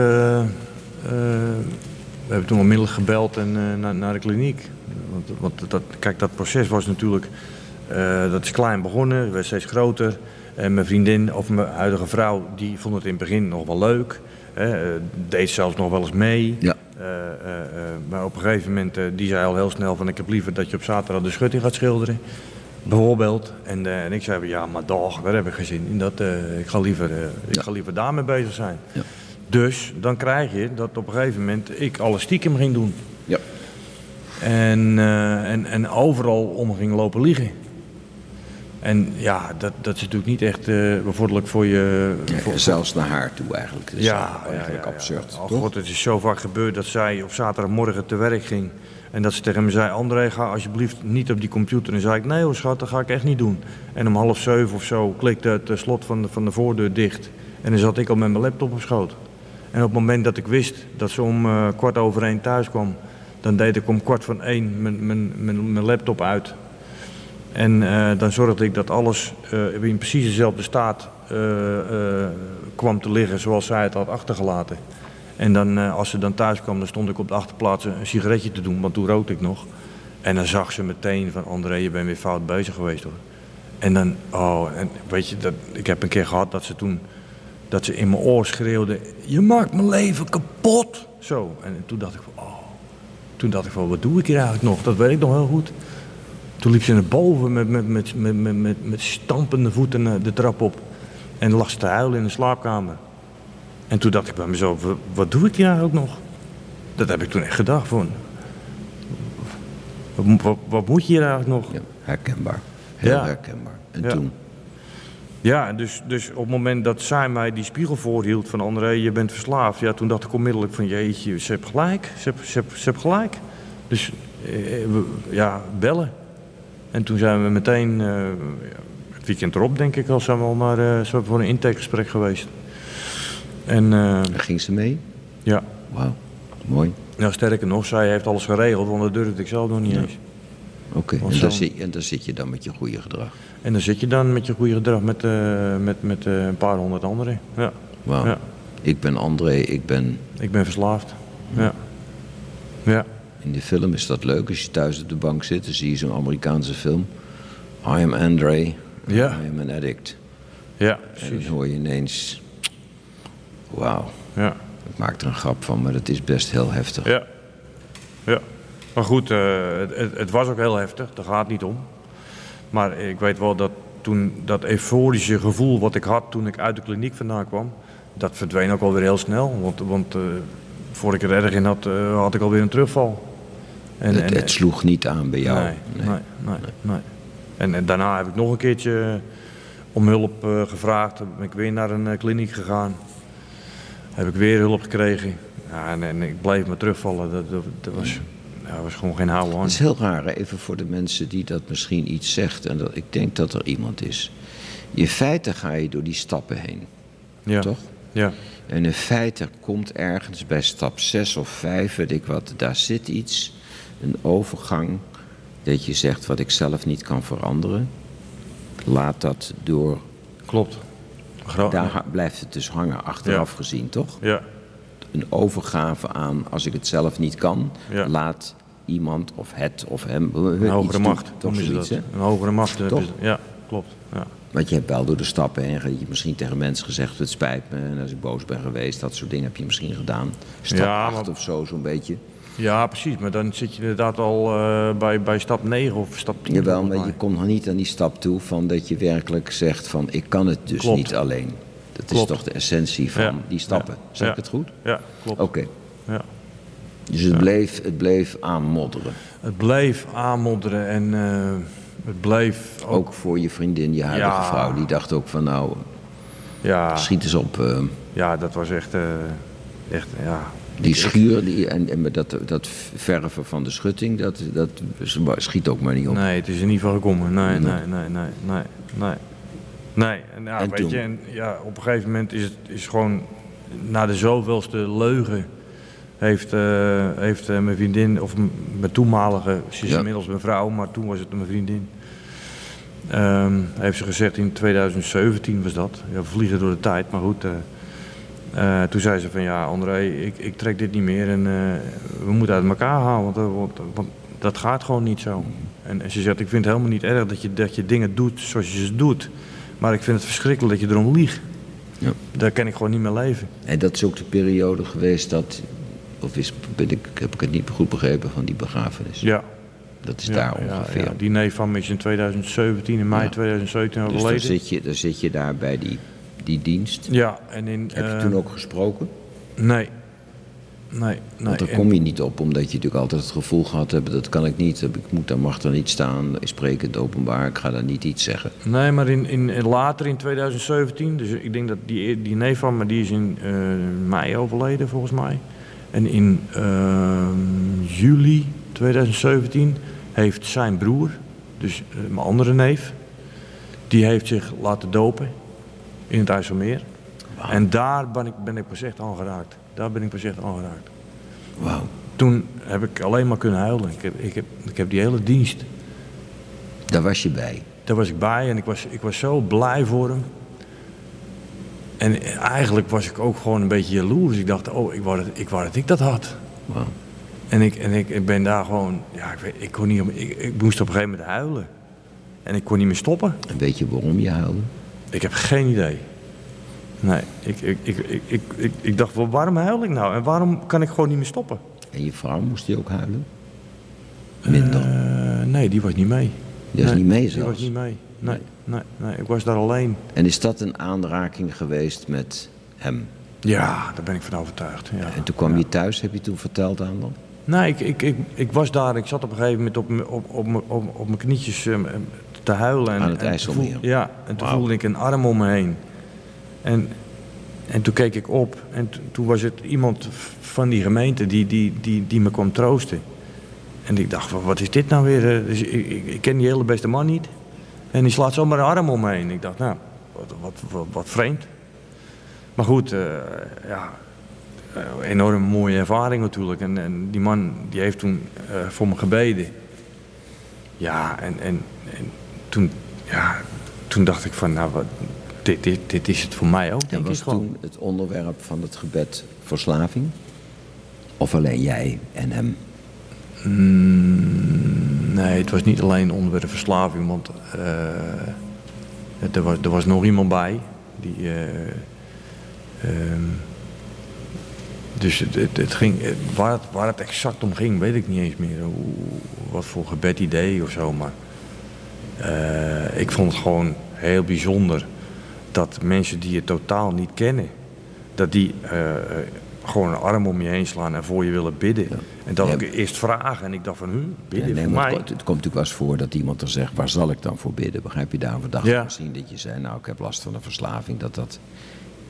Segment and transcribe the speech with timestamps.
[1.03, 4.71] we hebben toen onmiddellijk gebeld en, naar, naar de kliniek.
[5.11, 7.29] Want, want dat, kijk, dat proces was natuurlijk...
[8.31, 10.19] dat is klein begonnen, werd steeds groter.
[10.55, 13.79] En mijn vriendin, of mijn huidige vrouw, die vond het in het begin nog wel
[13.79, 14.21] leuk.
[14.53, 16.57] Hè, deed zelfs nog wel eens mee.
[16.61, 16.75] Ja.
[17.01, 17.11] Uh, uh,
[18.09, 20.71] maar op een gegeven moment, die zei al heel snel van ik heb liever dat
[20.71, 22.19] je op zaterdag de schutting gaat schilderen.
[22.83, 23.53] Bijvoorbeeld.
[23.63, 25.99] En, en ik zei ja, maar dag, daar heb ik geen zin in.
[25.99, 26.21] Dat,
[26.59, 27.11] ik, ga liever,
[27.49, 28.79] ik ga liever daarmee bezig zijn.
[28.93, 29.01] Ja.
[29.49, 32.95] Dus dan krijg je dat op een gegeven moment ik alles stiekem ging doen.
[33.25, 33.39] Ja.
[34.41, 34.99] En,
[35.45, 37.51] en, en overal om ging lopen liegen.
[38.81, 42.15] En ja, dat, dat is natuurlijk niet echt uh, bevorderlijk voor je...
[42.43, 43.91] Voor, ja, zelfs naar haar toe eigenlijk.
[43.91, 45.39] Dat is ja, eigenlijk ja, absurd.
[45.41, 48.71] Oh god, het is zo vaak gebeurd dat zij op zaterdagmorgen te werk ging.
[49.11, 51.95] En dat ze tegen me zei, André, ga alsjeblieft niet op die computer.
[51.95, 53.59] En zei ik, nee hoor schat, dat ga ik echt niet doen.
[53.93, 56.93] En om half zeven of zo klikte het eh, slot van de, van de voordeur
[56.93, 57.31] dicht.
[57.63, 59.17] En dan zat ik al met mijn laptop op schoot.
[59.77, 62.71] En op het moment dat ik wist dat ze om uh, kwart over één thuis
[62.71, 62.97] kwam...
[63.41, 65.33] dan deed ik om kwart van één mijn, mijn,
[65.73, 66.55] mijn, laptop uit...
[67.53, 71.09] En uh, dan zorgde ik dat alles uh, in precies dezelfde staat
[72.75, 74.77] kwam te liggen zoals zij het had achtergelaten.
[75.37, 78.53] En dan, als ze dan thuis kwam, dan stond ik op de achterplaats een sigaretje
[78.53, 79.65] te doen, want toen rookte ik nog.
[80.21, 83.13] En dan zag ze meteen van André, je bent weer fout bezig geweest hoor.
[83.79, 87.01] En dan, oh, en weet je, dat, ik heb een keer gehad dat ze toen,
[87.69, 91.07] dat ze in mijn oor schreeuwde, je maakt mijn leven kapot.
[91.19, 92.59] Zo, en toen dacht ik van, oh,
[93.37, 94.83] toen dacht ik van, wat doe ik hier eigenlijk nog?
[94.83, 95.73] Dat weet ik nog heel goed.
[96.57, 100.61] Toen liep ze naar boven met, met, met, met, met, met stampende voeten de trap
[100.61, 100.81] op.
[101.39, 102.97] En lag ze te huilen in de slaapkamer.
[103.89, 106.19] En toen dacht ik bij mezelf, wat doe ik hier ook nog?
[106.95, 108.09] Dat heb ik toen echt gedacht van.
[110.15, 111.73] Wat, wat, wat moet je hier eigenlijk nog?
[111.73, 112.61] Ja, herkenbaar.
[112.97, 113.25] Heel ja.
[113.25, 113.79] herkenbaar.
[113.91, 114.09] En ja.
[114.09, 114.33] toen?
[115.41, 119.11] Ja, dus, dus op het moment dat zij mij die spiegel voorhield van André, je
[119.13, 119.81] bent verslaafd.
[119.81, 122.13] Ja, toen dacht ik onmiddellijk van jeetje, ze heeft gelijk.
[122.19, 123.39] Ze heeft, ze ze gelijk.
[123.89, 124.13] Dus
[124.45, 124.53] eh,
[125.31, 126.13] ja, bellen.
[126.91, 128.29] En toen zijn we meteen, uh,
[129.11, 131.47] het weekend erop denk ik al, zijn we al naar, uh, zijn we voor een
[131.47, 132.47] intakegesprek geweest.
[133.65, 134.99] En, uh, ging ze mee?
[135.43, 135.63] Ja.
[135.93, 136.15] Wauw,
[136.65, 136.93] mooi.
[137.17, 140.01] Nou, sterker nog, zij heeft alles geregeld, want dat durfde ik zelf nog niet Ja.
[140.01, 140.19] eens.
[140.93, 143.29] Oké, en, daar zit- en zit je dan met je goede gedrag.
[143.63, 146.57] En dan zit je dan met je goede gedrag met, eh, met, met eh, een
[146.57, 147.41] paar honderd anderen.
[147.57, 147.73] Ja.
[148.03, 148.27] Wauw.
[148.27, 148.39] Ja.
[148.83, 150.19] Ik ben André, ik ben...
[150.39, 151.15] Ik ben verslaafd.
[151.57, 151.75] Ja.
[152.83, 153.05] Ja.
[153.39, 155.65] In de film is dat leuk als je thuis op de bank zit.
[155.65, 157.07] Dan zie je zo'n Amerikaanse film.
[157.87, 158.75] I am André,
[159.07, 159.37] Ja.
[159.45, 160.17] I am an addict.
[160.77, 162.43] Ja, En dan hoor je ineens...
[163.71, 164.57] Wauw, Ja.
[164.91, 167.05] ik maak er een grap van, maar dat is best heel heftig.
[167.07, 167.23] Ja.
[168.25, 168.41] Ja.
[168.97, 169.39] Maar goed, eh,
[169.79, 171.77] het, het, was ook heel heftig, daar gaat het niet om.
[172.71, 176.77] Maar ik weet wel dat toen dat euforische gevoel wat ik had toen ik uit
[176.77, 177.73] de kliniek vandaan kwam,
[178.15, 179.59] dat verdween ook alweer heel snel.
[179.61, 180.21] Want, want eh,
[180.93, 183.37] voor ik er erg in had, eh, had ik alweer een terugval.
[183.99, 185.63] En, het, en- het sloeg niet aan bij jou.
[185.65, 187.01] Nee, nee, nee, nee.
[187.57, 189.21] En, en daarna heb ik nog een keertje
[189.93, 191.19] om hulp gevraagd.
[191.19, 192.97] Dan ben ik weer naar een kliniek gegaan.
[194.15, 195.37] Heb ik weer hulp gekregen.
[195.71, 197.33] Ja, en, en ik bleef maar terugvallen.
[197.33, 198.21] Dat, dat, dat was,
[198.67, 199.63] ja, was gewoon geen houden aan.
[199.63, 202.67] Het is heel raar, even voor de mensen die dat misschien iets zegt.
[202.67, 204.31] En dat, ik denk dat er iemand is.
[204.95, 206.87] In feite ga je door die stappen heen,
[207.43, 207.61] Ja.
[207.61, 207.79] toch?
[208.13, 208.33] Ja.
[208.67, 213.09] En in feite komt ergens bij stap 6 of 5, weet ik wat, daar zit
[213.09, 213.55] iets,
[214.03, 214.99] een overgang,
[215.63, 217.89] dat je zegt wat ik zelf niet kan veranderen.
[218.85, 219.99] Laat dat door,
[220.47, 220.79] Klopt.
[221.47, 224.19] Gro- daar blijft het dus hangen, achteraf gezien, toch?
[224.21, 224.43] Ja.
[225.13, 228.09] Een overgave aan, als ik het zelf niet kan, Ja.
[228.09, 231.33] laat iemand of het of hem Een hogere macht.
[231.39, 231.91] Toch zoiets?
[231.91, 232.81] Een hogere macht.
[232.81, 232.99] eh, Toch?
[232.99, 233.39] dus- Ja,
[233.69, 233.95] klopt.
[234.13, 234.27] Ja.
[234.51, 237.31] Want je hebt wel door de stappen heen, je hebt misschien tegen mensen gezegd, het
[237.31, 240.33] spijt me, en als ik boos ben geweest, dat soort dingen heb je misschien gedaan.
[240.63, 242.17] Stap Ja, 8 maar- of zo, zo'n beetje.
[242.57, 243.17] ja, precies.
[243.19, 246.55] Maar dan zit je inderdaad al eh, bij, bij stap 9 of stap 10.
[246.55, 249.89] Jawel, maar je komt nog niet aan die stap toe van dat je werkelijk zegt
[249.89, 250.97] van ik kan het dus Klopt.
[250.97, 251.51] niet alleen.
[251.97, 253.35] Dat is toch de essentie van Ja.
[253.49, 253.97] die stappen.
[254.11, 254.69] Zeg ik het goed?
[254.85, 255.41] Ja, klopt.
[255.41, 255.67] Oké.
[256.09, 256.21] Ja.
[257.11, 259.13] Dus het, bleef, het bleef aanmodderen.
[259.41, 261.55] Het bleef aanmodderen en eh,
[262.07, 262.91] het bleef ook...
[262.93, 264.45] Ook voor je vriendin, je huidige Ja.
[264.45, 264.73] vrouw.
[264.75, 265.73] Die dacht ook van nou,
[266.61, 267.61] ja, schiet eens op.
[267.61, 267.79] eh,
[268.13, 269.03] ja, dat was echt, eh,
[269.91, 270.41] echt ja.
[270.81, 274.71] Die schuur die, en, dat, dat verven van de schutting, dat, dat
[275.37, 276.15] schiet ook maar niet op.
[276.15, 277.35] Nee, het is in ieder geval gekomen.
[277.35, 278.63] Nee, nee, nee, nee, nee,
[278.95, 279.15] nee.
[279.97, 280.91] Nee, en, ja, En weet toen?
[280.91, 283.23] je, en, ja, op een gegeven moment is het is gewoon,
[283.89, 285.47] na de zoveelste leugen,
[286.19, 288.35] heeft, eh, heeft eh, mijn vriendin, of
[288.81, 289.97] mijn toenmalige, ze is Ja.
[289.99, 291.89] inmiddels mijn vrouw, maar toen was het mijn vriendin,
[293.11, 297.21] ehm, heeft ze gezegd in 2017 was dat, ja, we vliegen door de tijd, maar
[297.21, 297.45] goed.
[298.55, 301.43] eh, toen zei ze van ja, André, ik, ik trek dit niet meer en
[302.25, 305.45] we moeten uit elkaar halen, want, want, want dat gaat gewoon niet zo.
[305.83, 308.15] En, en ze zegt, ik vind het helemaal niet erg dat je, dat je dingen
[308.15, 309.31] doet zoals je ze doet,
[309.79, 311.41] maar ik vind het verschrikkelijk dat je erom liegt.
[311.99, 312.13] Ja.
[312.37, 313.49] Daar kan ik gewoon niet meer leven.
[313.65, 315.63] En dat is ook de periode geweest dat,
[316.21, 319.21] of is, ben ik, heb ik het niet goed begrepen van die begrafenis?
[319.21, 319.45] Ja.
[320.01, 321.05] Dat is ja, daar ongeveer.
[321.05, 321.13] ja.
[321.17, 323.29] Die neef van me is in 2017, in mei Ja.
[323.29, 324.47] 2017 dus dan overleden.
[324.47, 325.99] zit, je, dan zit je daar bij die,
[326.45, 327.09] die dienst.
[327.11, 327.91] Ja, en in...
[327.95, 329.09] Heb je eh, toen ook gesproken?
[329.55, 329.89] Nee.
[330.89, 331.19] Nee, nee.
[331.39, 334.29] Want daar kom je niet op, omdat je natuurlijk altijd het gevoel gehad hebt, dat
[334.29, 337.59] kan ik niet, ik moet, daar mag er niet staan, ik spreek het openbaar, ik
[337.59, 338.51] ga daar niet iets zeggen.
[338.63, 342.59] Nee, maar in, in, in- later in 2017, dus ik denk dat die, die neef
[342.59, 343.53] van me, die is in eh,
[344.07, 345.39] mei overleden volgens mij.
[345.91, 349.77] En in ehm, juli 2017
[350.13, 351.11] heeft zijn broer,
[351.59, 352.93] dus eh, mijn andere neef,
[353.89, 355.29] die heeft zich laten dopen
[356.07, 356.83] in het IJsselmeer.
[357.51, 359.57] En daar ben ik, ben ik pas echt aangeraakt.
[359.77, 360.89] Daar ben ik pas echt aangeraakt.
[361.59, 361.83] Wauw.
[362.17, 363.91] Toen heb ik alleen maar kunnen huilen.
[363.91, 365.65] Ik heb, ik heb, ik heb die hele dienst
[366.85, 367.63] Daar was je bij.
[367.85, 370.23] daar was ik bij en ik was, ik was zo blij voor hem.
[371.97, 374.37] En eigenlijk was ik ook gewoon een beetje jaloers.
[374.37, 376.37] Ik dacht, oh, ik wou dat ik, wou dat, ik dat had.
[376.67, 376.87] Wauw.
[377.49, 380.11] En ik, en ik, ik ben daar gewoon, ja, ik, weet, ik, kon niet, om-
[380.15, 381.67] ik, ik moest op een gegeven moment huilen.
[382.43, 383.37] En ik kon niet meer stoppen.
[383.49, 384.59] En weet je waarom je huilde?
[385.11, 385.99] Ik heb geen idee.
[387.01, 390.15] Nee, ik, ik, ik, ik, ik, ik, ik dacht, wel, waarom huil ik nou?
[390.15, 391.59] En waarom kan ik gewoon niet meer stoppen?
[391.91, 393.25] En je vrouw moest die ook huilen?
[394.47, 394.81] Minder.
[394.81, 396.31] Eh, nee, die was niet mee.
[396.71, 397.49] Die was Nee, niet mee Die zelfs?
[397.51, 397.97] was niet mee.
[398.19, 399.97] Nee, nee, nee, ik was daar alleen.
[400.13, 403.07] En is dat een aanraking geweest met hem?
[403.41, 404.91] Ja, daar ben ik van overtuigd.
[404.99, 405.05] Ja.
[405.17, 407.13] En toen kwam je thuis, heb je toen verteld aan dan?
[407.45, 408.97] Nee, ik, ik, ik, ik was daar.
[408.97, 411.79] Ik zat op een gegeven moment op, mijn- op, op, op, op mijn knietjes eh,
[412.43, 412.95] te huilen.
[412.95, 413.79] En, Aan het IJsselmeer.
[413.81, 415.77] Ja, en toen voelde ik een arm om me heen.
[416.67, 416.89] En,
[417.67, 418.63] en toen keek ik op.
[418.71, 420.09] En toen was het iemand
[420.41, 423.03] van die gemeente die, die, die, die me kwam troosten.
[423.85, 425.37] En ik dacht, wat is dit nou weer?
[425.37, 427.29] eh, Dus ik, ken die hele beste man niet.
[427.91, 429.31] En die slaat zomaar een arm om me heen.
[429.31, 429.77] Ik dacht, nou,
[430.13, 430.35] wat,
[430.71, 431.47] wat, wat, vreemd.
[432.55, 433.01] Maar goed, eh,
[433.69, 433.93] ja,
[434.73, 436.61] eh, enorm mooie ervaring natuurlijk.
[436.61, 438.23] En, en die man die heeft toen
[438.69, 439.47] voor me gebeden.
[440.77, 441.61] Ja, en, en,
[441.97, 442.11] en
[442.49, 442.71] toen,
[443.05, 443.37] ja,
[443.89, 444.85] toen dacht ik van, nou, wat,
[445.47, 447.39] dit, dit, dit is het voor mij ook, En denk was ik gewoon.
[447.39, 450.07] toen het onderwerp van het gebed verslaving?
[451.17, 452.57] Of alleen jij en hem?
[453.45, 457.63] Mm, nee, het was niet alleen onderwerp verslaving, want eh,
[459.19, 460.61] het- er, was, er was nog iemand bij.
[461.01, 461.67] Die, eh,
[462.83, 463.23] ehm,
[464.99, 468.09] dus het, het, het ging, eh, waar, het, waar het exact om ging, weet ik
[468.09, 468.63] niet eens meer.
[468.63, 468.75] Hoe,
[469.51, 470.93] wat voor gebed idee of zo.
[470.93, 471.13] Maar
[472.97, 474.87] ik vond het gewoon heel bijzonder
[475.57, 477.49] dat mensen die je totaal niet kennen,
[478.15, 479.03] dat die eh, eh,
[479.65, 481.89] gewoon een arm om je heen slaan en voor je willen bidden.
[482.25, 482.55] En dat Ja.
[482.55, 483.99] ik eerst vragen en ik dacht van, huh,
[484.29, 484.91] bidden Ja, nee, voor mij?
[484.93, 487.53] het, komt- natuurlijk wel eens voor dat iemand er zegt, waar zal ik dan voor
[487.53, 487.83] bidden?
[487.83, 488.83] Begrijp je daarvoor dacht Ja.
[488.83, 491.39] misschien dat je zei, nou ik heb last van een verslaving, dat dat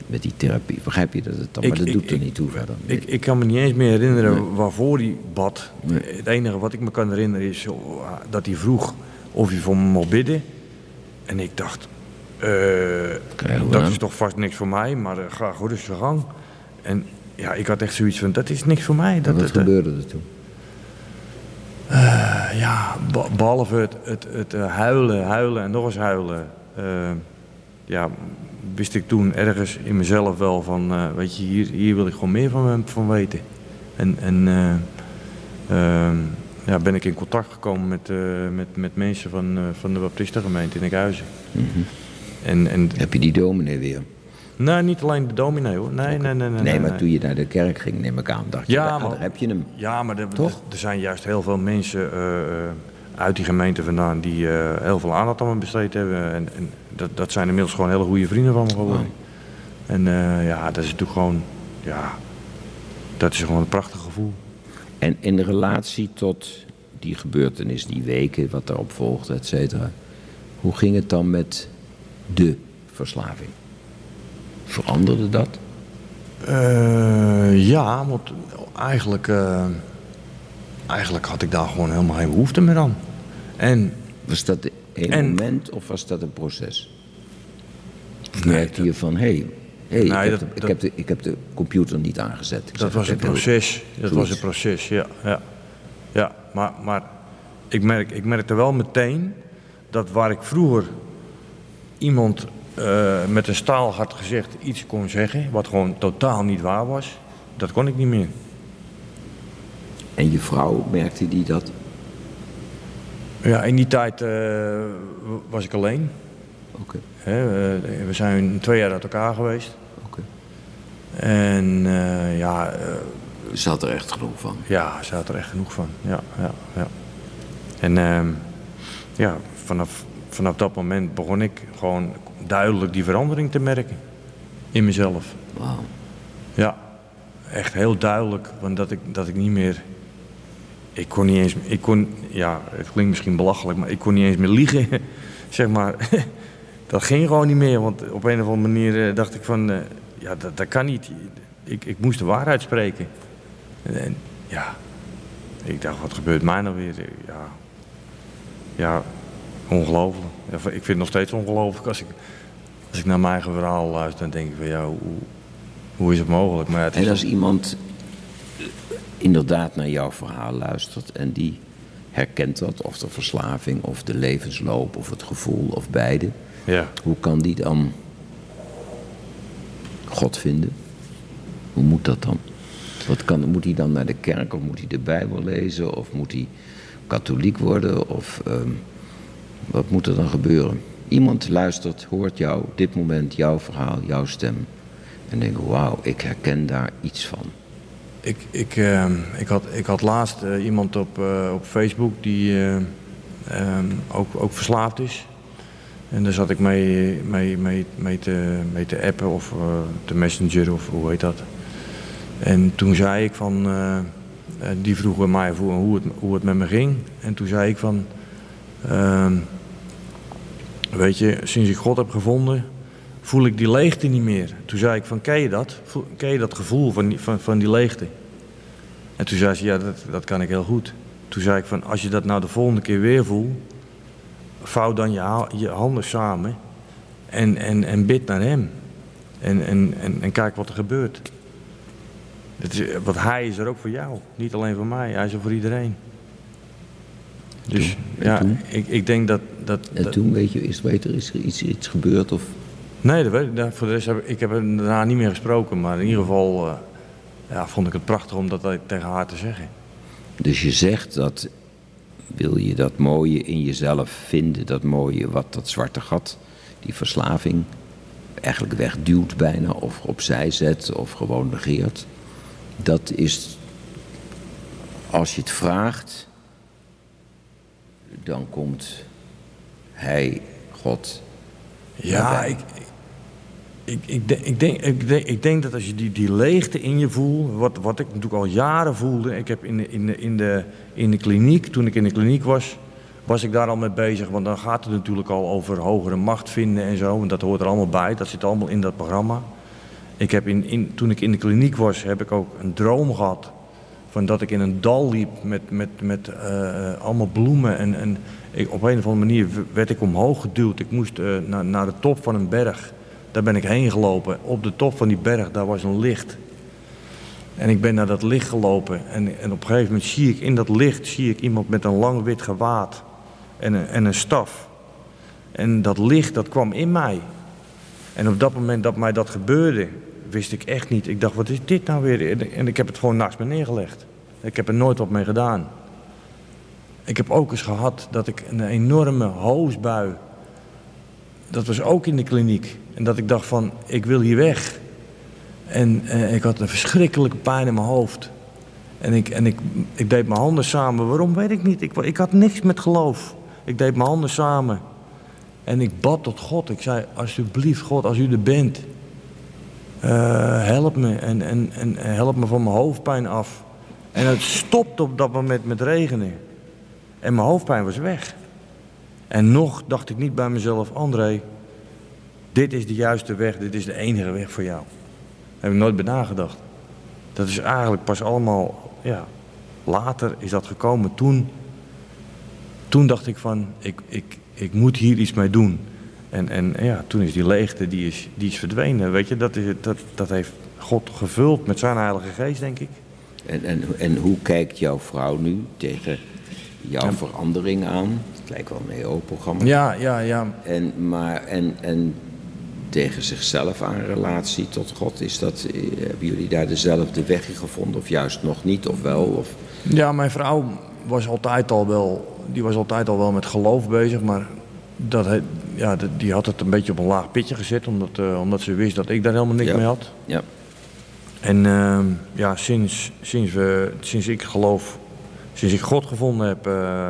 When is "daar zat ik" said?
206.23-206.59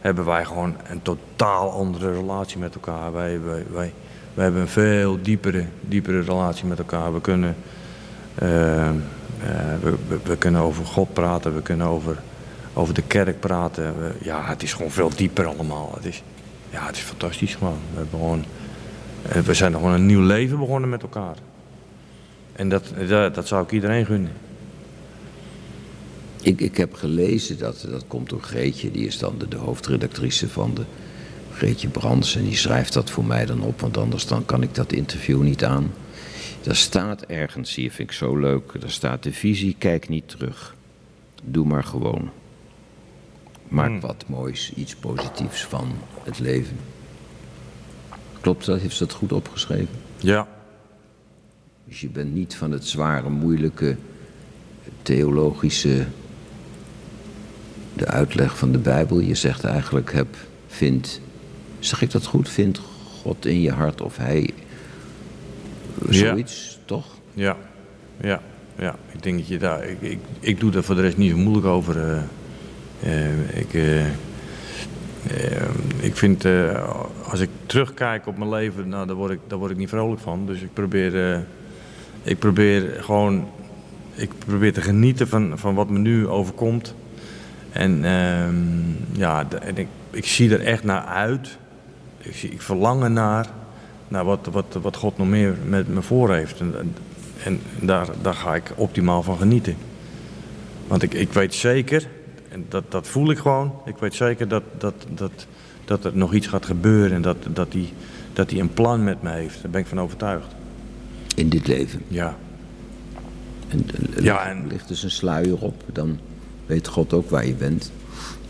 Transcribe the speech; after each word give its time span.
hebben 0.00 0.24
wij 0.24 0.44
gewoon 0.44 0.74
een 0.90 1.02
totaal 1.02 1.70
andere 1.70 2.12
relatie 2.12 2.58
met 2.58 2.74
elkaar. 2.74 3.12
Wij, 3.12 3.40
wij, 3.42 3.64
wij, 3.70 3.92
wij 4.34 4.44
hebben 4.44 4.62
een 4.62 4.68
veel 4.68 5.18
diepere, 5.22 5.64
diepere 5.80 6.20
relatie 6.20 6.66
met 6.66 6.78
elkaar. 6.78 7.14
We 7.14 7.20
kunnen, 7.20 7.56
ehm, 8.34 8.94
eh, 9.42 9.50
we, 9.82 9.94
we, 10.08 10.18
we 10.24 10.36
kunnen 10.36 10.60
over 10.60 10.84
God 10.86 11.12
praten, 11.12 11.54
we 11.54 11.62
kunnen 11.62 11.86
over, 11.86 12.16
over 12.74 12.94
de 12.94 13.02
kerk 13.02 13.40
praten. 13.40 13.94
We- 13.98 14.14
ja, 14.24 14.44
het 14.44 14.62
is 14.62 14.72
gewoon 14.72 14.90
veel 14.90 15.10
dieper 15.16 15.46
allemaal. 15.46 15.92
Het 15.94 16.04
is, 16.04 16.22
ja, 16.70 16.86
het 16.86 16.96
is 16.96 17.02
fantastisch 17.02 17.54
gewoon. 17.54 17.78
We, 17.90 17.98
hebben 17.98 18.18
gewoon 18.18 18.44
eh, 19.22 19.40
we 19.40 19.54
zijn 19.54 19.72
gewoon 19.72 19.92
een 19.92 20.06
nieuw 20.06 20.22
leven 20.22 20.58
begonnen 20.58 20.90
met 20.90 21.02
elkaar. 21.02 21.36
En 22.52 22.68
dat, 22.68 22.92
dat, 23.08 23.46
zou 23.46 23.64
ik 23.64 23.70
iedereen 23.70 24.06
gunnen. 24.06 24.32
Ik, 26.42 26.60
ik 26.60 26.76
heb 26.76 26.94
gelezen, 26.94 27.58
dat, 27.58 27.86
dat 27.90 28.04
komt 28.06 28.28
door 28.28 28.42
Greetje, 28.42 28.90
die 28.90 29.06
is 29.06 29.18
dan 29.18 29.34
de, 29.38 29.48
de 29.48 29.56
hoofdredactrice 29.56 30.48
van 30.48 30.74
de 30.74 30.82
Greetje 31.52 31.88
Brands. 31.88 32.36
En 32.36 32.44
die 32.44 32.56
schrijft 32.56 32.92
dat 32.92 33.10
voor 33.10 33.24
mij 33.24 33.46
dan 33.46 33.60
op, 33.60 33.80
want 33.80 33.96
anders 33.96 34.26
dan 34.26 34.44
kan 34.44 34.62
ik 34.62 34.74
dat 34.74 34.92
interview 34.92 35.42
niet 35.42 35.64
aan. 35.64 35.92
Daar 36.62 36.76
staat 36.76 37.22
ergens, 37.22 37.74
hier 37.74 37.90
vind 37.90 38.10
ik 38.10 38.16
zo 38.16 38.36
leuk, 38.36 38.80
daar 38.80 38.90
staat 38.90 39.22
de 39.22 39.32
visie, 39.32 39.76
kijk 39.78 40.08
niet 40.08 40.28
terug. 40.28 40.74
Doe 41.42 41.66
maar 41.66 41.84
gewoon. 41.84 42.30
Maak 43.68 44.00
wat 44.00 44.24
moois, 44.26 44.72
iets 44.74 44.94
positiefs 44.94 45.64
van 45.64 45.92
het 46.22 46.38
leven. 46.38 46.76
Klopt 48.40 48.66
dat? 48.66 48.80
Heeft 48.80 48.96
ze 48.96 49.04
dat 49.06 49.14
goed 49.14 49.32
opgeschreven? 49.32 49.88
Ja. 50.16 50.46
Dus 51.84 52.00
je 52.00 52.08
bent 52.08 52.34
niet 52.34 52.54
van 52.56 52.70
het 52.70 52.86
zware, 52.86 53.28
moeilijke, 53.30 53.96
theologische, 55.02 56.06
de 57.94 58.06
uitleg 58.06 58.58
van 58.58 58.72
de 58.72 58.78
Bijbel. 58.78 59.20
Je 59.20 59.34
zegt 59.34 59.64
eigenlijk, 59.64 60.12
heb, 60.12 60.36
vind, 60.66 61.20
zeg 61.78 62.02
ik 62.02 62.10
dat 62.10 62.26
goed? 62.26 62.48
Vind 62.48 62.78
God 63.22 63.46
in 63.46 63.60
je 63.60 63.72
hart 63.72 64.00
of 64.00 64.16
Hij, 64.16 64.50
Ja. 66.10 66.12
zoiets, 66.12 66.78
toch? 66.84 67.06
Ja, 67.34 67.56
ja, 68.20 68.42
ja. 68.78 68.96
Ik 69.12 69.22
denk 69.22 69.38
dat 69.38 69.48
je 69.48 69.58
daar. 69.58 69.84
Ik, 69.84 70.00
ik, 70.00 70.18
ik 70.40 70.60
doe 70.60 70.70
daar 70.70 70.82
voor 70.82 70.94
de 70.94 71.00
rest 71.00 71.16
niet 71.16 71.30
zo 71.30 71.36
moeilijk 71.36 71.66
over. 71.66 72.12
eh. 72.12 72.22
Eh, 73.02 73.58
ik, 73.58 73.74
eh, 73.74 74.06
eh, 74.06 74.10
ik 76.00 76.16
vind, 76.16 76.46
als 77.30 77.40
ik 77.40 77.48
terugkijk 77.66 78.26
op 78.26 78.38
mijn 78.38 78.50
leven, 78.50 78.88
nou, 78.88 79.06
daar, 79.06 79.16
word 79.16 79.30
ik, 79.30 79.40
daar 79.46 79.58
word 79.58 79.70
ik 79.70 79.76
niet 79.76 79.88
vrolijk 79.88 80.20
van. 80.20 80.46
Dus 80.46 80.60
ik 80.60 80.72
probeer, 80.72 81.44
ik 82.22 82.38
probeer 82.38 82.96
gewoon, 83.00 83.48
ik 84.14 84.30
probeer 84.38 84.72
te 84.72 84.80
genieten 84.80 85.28
van, 85.28 85.58
van 85.58 85.74
wat 85.74 85.90
me 85.90 85.98
nu 85.98 86.28
overkomt. 86.28 86.94
En 87.72 88.04
ehm, 88.04 88.56
ja, 89.12 89.46
en 89.60 89.76
ik, 89.76 89.88
ik 90.10 90.26
zie 90.26 90.52
er 90.52 90.60
echt 90.60 90.84
naar 90.84 91.04
uit. 91.04 91.58
Ik, 92.18 92.34
zie, 92.34 92.54
verlang 92.56 93.02
er 93.02 93.10
naar, 93.10 93.46
naar 94.08 94.24
wat, 94.24 94.48
wat, 94.52 94.78
wat 94.82 94.96
God 94.96 95.18
nog 95.18 95.28
meer 95.28 95.54
met 95.66 95.88
me 95.88 96.02
voor 96.02 96.34
heeft. 96.34 96.60
En, 96.60 96.74
en, 96.78 96.94
en 97.44 97.60
daar, 97.86 98.08
daar 98.22 98.34
ga 98.34 98.54
ik 98.54 98.72
optimaal 98.76 99.22
van 99.22 99.38
genieten. 99.38 99.76
Want 100.86 101.02
ik, 101.02 101.14
ik 101.14 101.32
weet 101.32 101.54
zeker, 101.54 102.08
en 102.48 102.64
dat, 102.68 102.84
dat 102.88 103.06
voel 103.08 103.30
ik 103.30 103.38
gewoon, 103.38 103.72
ik 103.84 103.96
weet 103.98 104.14
zeker 104.14 104.48
dat, 104.48 104.62
dat, 104.78 104.94
dat, 105.14 105.46
dat 105.84 106.04
er 106.04 106.10
nog 106.16 106.34
iets 106.34 106.46
gaat 106.46 106.66
gebeuren 106.66 107.12
en 107.16 107.22
dat, 107.22 107.36
dat 107.52 107.72
hij 107.72 107.92
dat 108.32 108.50
hij 108.50 108.60
een 108.60 108.72
plan 108.72 109.04
met 109.04 109.22
me 109.22 109.30
heeft. 109.30 109.62
Daar 109.62 109.70
ben 109.70 109.80
ik 109.80 109.86
van 109.86 110.00
overtuigd. 110.00 110.46
In 111.34 111.48
dit 111.48 111.66
leven. 111.66 112.02
Ja, 112.08 112.36
En, 113.68 113.86
eh, 114.16 114.22
Ja, 114.24 114.34
ligt- 114.34 114.46
en- 114.46 114.66
ligt 114.68 114.88
dus 114.88 115.02
een 115.02 115.10
sluier 115.10 115.58
op, 115.58 115.82
dan 115.92 116.18
weet 116.66 116.88
God 116.88 117.12
ook 117.12 117.30
waar 117.30 117.46
je 117.46 117.54
bent. 117.54 117.92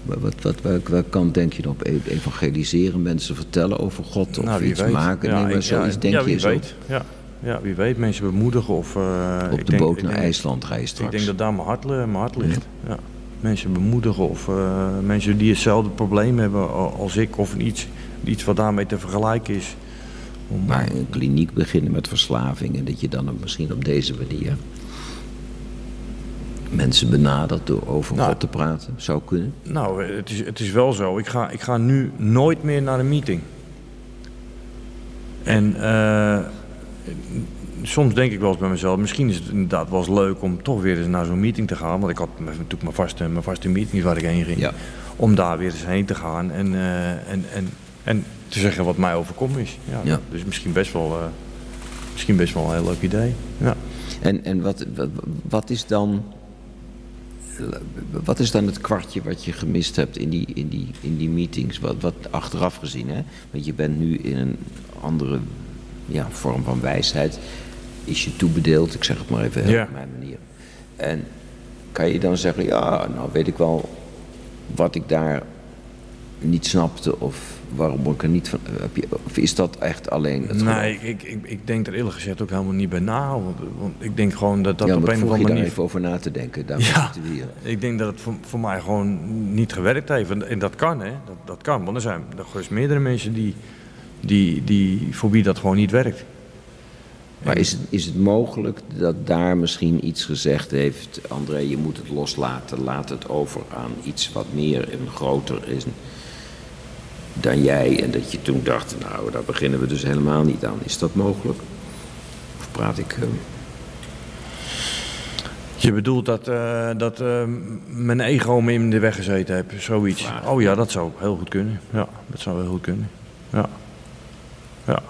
Maar 0.02 0.20
wat, 0.20 0.34
wat, 0.42 0.60
welke, 0.62 0.90
welke 0.90 1.10
kant 1.10 1.34
denk 1.34 1.52
je 1.52 1.68
op? 1.68 1.86
E- 1.86 1.98
Evangeliseren, 2.06 3.02
mensen 3.02 3.34
vertellen 3.34 3.78
over 3.78 4.04
God 4.04 4.38
of 4.38 4.44
nou, 4.44 4.60
wie 4.60 4.70
iets 4.70 4.80
weet. 4.80 4.92
maken? 4.92 5.28
Ja, 5.30 5.42
nee, 5.42 5.52
maar 5.52 5.62
zoiets 5.62 5.94
ja, 5.94 6.00
denk 6.00 6.14
ja, 6.14 6.20
je 6.20 6.24
wie 6.26 6.38
zo. 6.38 6.48
weet. 6.48 6.74
Ja. 6.86 7.02
ja, 7.42 7.60
wie 7.62 7.74
weet. 7.74 7.98
Mensen 7.98 8.24
bemoedigen 8.24 8.74
of... 8.74 8.96
eh, 8.96 9.48
Op 9.52 9.58
de 9.58 9.64
denk- 9.64 9.82
boot 9.82 10.02
naar 10.02 10.12
denk- 10.12 10.24
IJsland 10.24 10.64
ga 10.64 10.74
je 10.74 10.86
straks. 10.86 11.10
Ik 11.10 11.16
denk 11.16 11.26
dat 11.26 11.38
daar 11.38 11.54
mijn 11.54 11.66
hart, 11.66 11.84
li- 11.84 11.90
mijn 11.90 12.14
hart 12.14 12.36
ligt. 12.36 12.66
Ja. 12.86 12.98
Mensen 13.40 13.72
bemoedigen 13.72 14.28
of 14.28 14.48
eh, 14.48 14.88
mensen 15.02 15.38
die 15.38 15.50
hetzelfde 15.50 15.90
probleem 15.90 16.38
hebben 16.38 16.94
als 16.96 17.16
ik 17.16 17.38
of 17.38 17.56
iets, 17.56 17.88
iets 18.24 18.44
wat 18.44 18.56
daarmee 18.56 18.86
te 18.86 18.98
vergelijken 18.98 19.54
is. 19.54 19.76
Om, 20.48 20.64
Maar 20.66 20.90
een 20.90 21.06
kliniek 21.10 21.52
beginnen 21.52 21.92
met 21.92 22.08
verslaving 22.08 22.76
en 22.76 22.84
dat 22.84 23.00
je 23.00 23.08
dan 23.08 23.38
misschien 23.40 23.72
op 23.72 23.84
deze 23.84 24.14
manier 24.14 24.56
mensen 26.70 27.10
benadert 27.10 27.66
door 27.66 27.86
over 27.86 28.16
Nou, 28.16 28.28
God 28.28 28.40
te 28.40 28.46
praten, 28.46 28.94
zou 28.96 29.20
kunnen. 29.24 29.54
Nou, 29.62 30.04
het 30.04 30.30
is, 30.30 30.44
het 30.44 30.60
is 30.60 30.70
wel 30.70 30.92
zo. 30.92 31.18
Ik 31.18 31.26
ga, 31.26 31.50
ik 31.50 31.60
ga 31.60 31.76
nu 31.76 32.12
nooit 32.16 32.62
meer 32.62 32.82
naar 32.82 32.98
een 32.98 33.08
meeting. 33.08 33.40
En 35.42 35.74
eh, 35.82 36.38
soms 37.82 38.14
denk 38.14 38.32
ik 38.32 38.40
wel 38.40 38.48
eens 38.48 38.58
bij 38.58 38.68
mezelf, 38.68 38.98
misschien 38.98 39.28
is 39.28 39.34
het 39.36 39.48
inderdaad 39.48 39.90
wel 39.90 39.98
eens 39.98 40.08
leuk 40.08 40.42
om 40.42 40.62
toch 40.62 40.82
weer 40.82 40.98
eens 40.98 41.06
naar 41.06 41.24
zo'n 41.24 41.40
meeting 41.40 41.68
te 41.68 41.76
gaan. 41.76 42.00
Want 42.00 42.12
ik 42.12 42.18
had 42.18 42.28
natuurlijk 42.40 42.82
mijn 42.82 42.94
vaste, 42.94 43.28
mijn 43.28 43.42
vaste 43.42 43.68
meetings 43.68 44.04
waar 44.04 44.16
ik 44.16 44.24
heen 44.24 44.44
ging. 44.44 44.58
Ja. 44.58 44.72
Om 45.16 45.34
daar 45.34 45.58
weer 45.58 45.70
eens 45.70 45.86
heen 45.86 46.04
te 46.04 46.14
gaan 46.14 46.50
en, 46.50 46.74
eh, 46.74 47.10
en, 47.10 47.44
en, 47.54 47.68
en 48.04 48.24
te 48.48 48.58
zeggen 48.58 48.84
wat 48.84 48.96
mij 48.96 49.14
overkomen 49.14 49.60
is. 49.60 49.78
Ja, 49.90 50.00
Ja. 50.04 50.20
Dus 50.30 50.44
misschien 50.44 50.72
best, 50.72 50.92
wel, 50.92 51.18
eh, 51.18 51.24
misschien 52.12 52.36
best 52.36 52.54
wel 52.54 52.64
een 52.64 52.74
heel 52.74 52.84
leuk 52.84 53.02
idee. 53.02 53.34
Ja. 53.58 53.76
En, 54.20 54.44
en 54.44 54.60
wat, 54.60 54.84
wat, 54.94 55.08
wat 55.48 55.70
is 55.70 55.86
dan. 55.86 56.22
Wat 58.10 58.38
is 58.38 58.50
dan 58.50 58.66
het 58.66 58.80
kwartje 58.80 59.22
wat 59.22 59.44
je 59.44 59.52
gemist 59.52 59.96
hebt 59.96 60.16
in 60.18 60.28
die, 60.28 60.46
in 60.54 60.68
die, 60.68 60.90
in 61.00 61.16
die 61.16 61.28
meetings? 61.28 61.78
Wat, 61.78 61.94
wat 62.00 62.14
achteraf 62.30 62.76
gezien, 62.76 63.08
hè? 63.08 63.22
Want 63.50 63.64
je 63.64 63.74
bent 63.74 63.98
nu 63.98 64.16
in 64.16 64.36
een 64.36 64.56
andere 65.00 65.38
ja, 66.08 66.26
vorm 66.30 66.62
van 66.62 66.80
wijsheid. 66.80 67.38
Is 68.08 68.24
je 68.24 68.36
toebedeeld, 68.36 68.94
ik 68.94 69.04
zeg 69.04 69.18
het 69.18 69.30
maar 69.30 69.44
even 69.44 69.68
Ja. 69.68 69.82
op 69.82 69.92
mijn 69.92 70.08
manier. 70.18 70.36
En 70.96 71.24
kan 71.92 72.12
je 72.12 72.18
dan 72.18 72.36
zeggen, 72.36 72.64
ja, 72.64 73.08
nou 73.14 73.28
weet 73.32 73.46
ik 73.46 73.56
wel 73.56 73.88
wat 74.74 74.94
ik 74.94 75.08
daar 75.08 75.42
niet 76.40 76.66
snapte 76.66 77.20
of 77.20 77.56
waarom 77.74 78.06
ik 78.06 78.22
er 78.22 78.28
niet 78.28 78.48
van. 78.48 78.58
Heb 78.80 78.96
je, 78.96 79.06
of 79.24 79.36
is 79.36 79.54
dat 79.54 79.76
echt 79.78 80.10
alleen 80.10 80.46
het? 80.48 80.62
Nee, 80.64 80.98
ik, 81.02 81.22
ik, 81.22 81.38
ik 81.42 81.66
denk 81.66 81.86
er 81.86 81.94
eerlijk 81.94 82.14
gezegd 82.14 82.42
ook 82.42 82.50
helemaal 82.50 82.72
niet 82.72 82.88
bij 82.88 83.00
na. 83.00 83.30
Want, 83.30 83.56
want 83.78 83.94
ik 83.98 84.16
denk 84.16 84.34
gewoon 84.34 84.62
dat 84.62 84.78
dat 84.78 84.88
ja, 84.88 84.96
op 84.96 85.02
een 85.02 85.08
of 85.14 85.22
andere 85.22 85.38
daar 85.38 85.48
manier 85.48 85.64
even 85.64 85.82
over 85.82 86.00
na 86.00 86.18
te 86.18 86.30
denken. 86.30 86.66
Daarom 86.66 86.86
Ja, 86.86 87.10
hier. 87.32 87.44
ik 87.62 87.80
denk 87.80 87.98
dat 87.98 88.08
het 88.12 88.20
voor, 88.20 88.34
voor 88.40 88.60
mij 88.60 88.80
gewoon 88.80 89.18
niet 89.54 89.72
gewerkt 89.72 90.08
heeft. 90.08 90.30
En, 90.30 90.48
en 90.48 90.58
dat 90.58 90.74
kan, 90.74 91.00
hè. 91.00 91.10
Dat, 91.26 91.36
dat 91.44 91.62
kan. 91.62 91.84
Want 91.84 91.96
er 91.96 92.02
zijn 92.02 92.22
er 92.36 92.66
meerdere 92.70 93.00
mensen 93.00 93.32
die, 93.32 93.54
die, 94.20 94.64
die, 94.64 95.08
voor 95.10 95.30
wie 95.30 95.42
dat 95.42 95.58
gewoon 95.58 95.76
niet 95.76 95.90
werkt. 95.90 96.24
Maar 97.42 97.56
is 97.58 97.70
het, 97.72 97.80
is 97.88 98.04
het 98.04 98.18
mogelijk 98.18 98.80
dat 98.96 99.26
daar 99.26 99.56
misschien 99.56 100.06
iets 100.06 100.24
gezegd 100.24 100.70
heeft... 100.70 101.20
André, 101.28 101.58
je 101.58 101.76
moet 101.76 101.96
het 101.96 102.08
loslaten, 102.10 102.82
laat 102.82 103.08
het 103.08 103.28
over 103.28 103.60
aan 103.76 103.90
iets 104.02 104.32
wat 104.32 104.46
meer 104.52 104.88
en 104.92 104.98
groter 105.14 105.68
is 105.68 105.84
dan 107.32 107.62
jij. 107.62 108.02
En 108.02 108.10
dat 108.10 108.32
je 108.32 108.42
toen 108.42 108.60
dacht, 108.64 108.94
nou, 109.00 109.30
daar 109.30 109.42
beginnen 109.44 109.80
we 109.80 109.86
dus 109.86 110.02
helemaal 110.02 110.42
niet 110.42 110.64
aan. 110.64 110.78
Is 110.84 110.98
dat 110.98 111.14
mogelijk? 111.14 111.58
Of 112.58 112.68
praat 112.72 112.98
ik... 112.98 113.12
eh, 113.12 113.22
Je 115.76 115.92
bedoelt 115.92 116.26
dat, 116.26 116.48
eh, 116.48 116.90
dat 116.96 117.20
eh, 117.20 117.42
mijn 117.86 118.20
ego 118.20 118.60
me 118.60 118.72
in 118.72 118.90
de 118.90 118.98
weg 118.98 119.14
gezeten 119.14 119.54
heeft, 119.54 119.82
zoiets. 119.82 120.22
Vraag. 120.22 120.46
Oh 120.46 120.62
ja, 120.62 120.74
dat 120.74 120.90
zou 120.90 121.10
heel 121.18 121.36
goed 121.36 121.48
kunnen. 121.48 121.80
Ja, 121.92 122.08
dat 122.26 122.40
zou 122.40 122.60
heel 122.60 122.70
goed 122.70 122.80
kunnen. 122.80 123.10
Ja. 123.52 123.68
Ja. 124.86 125.02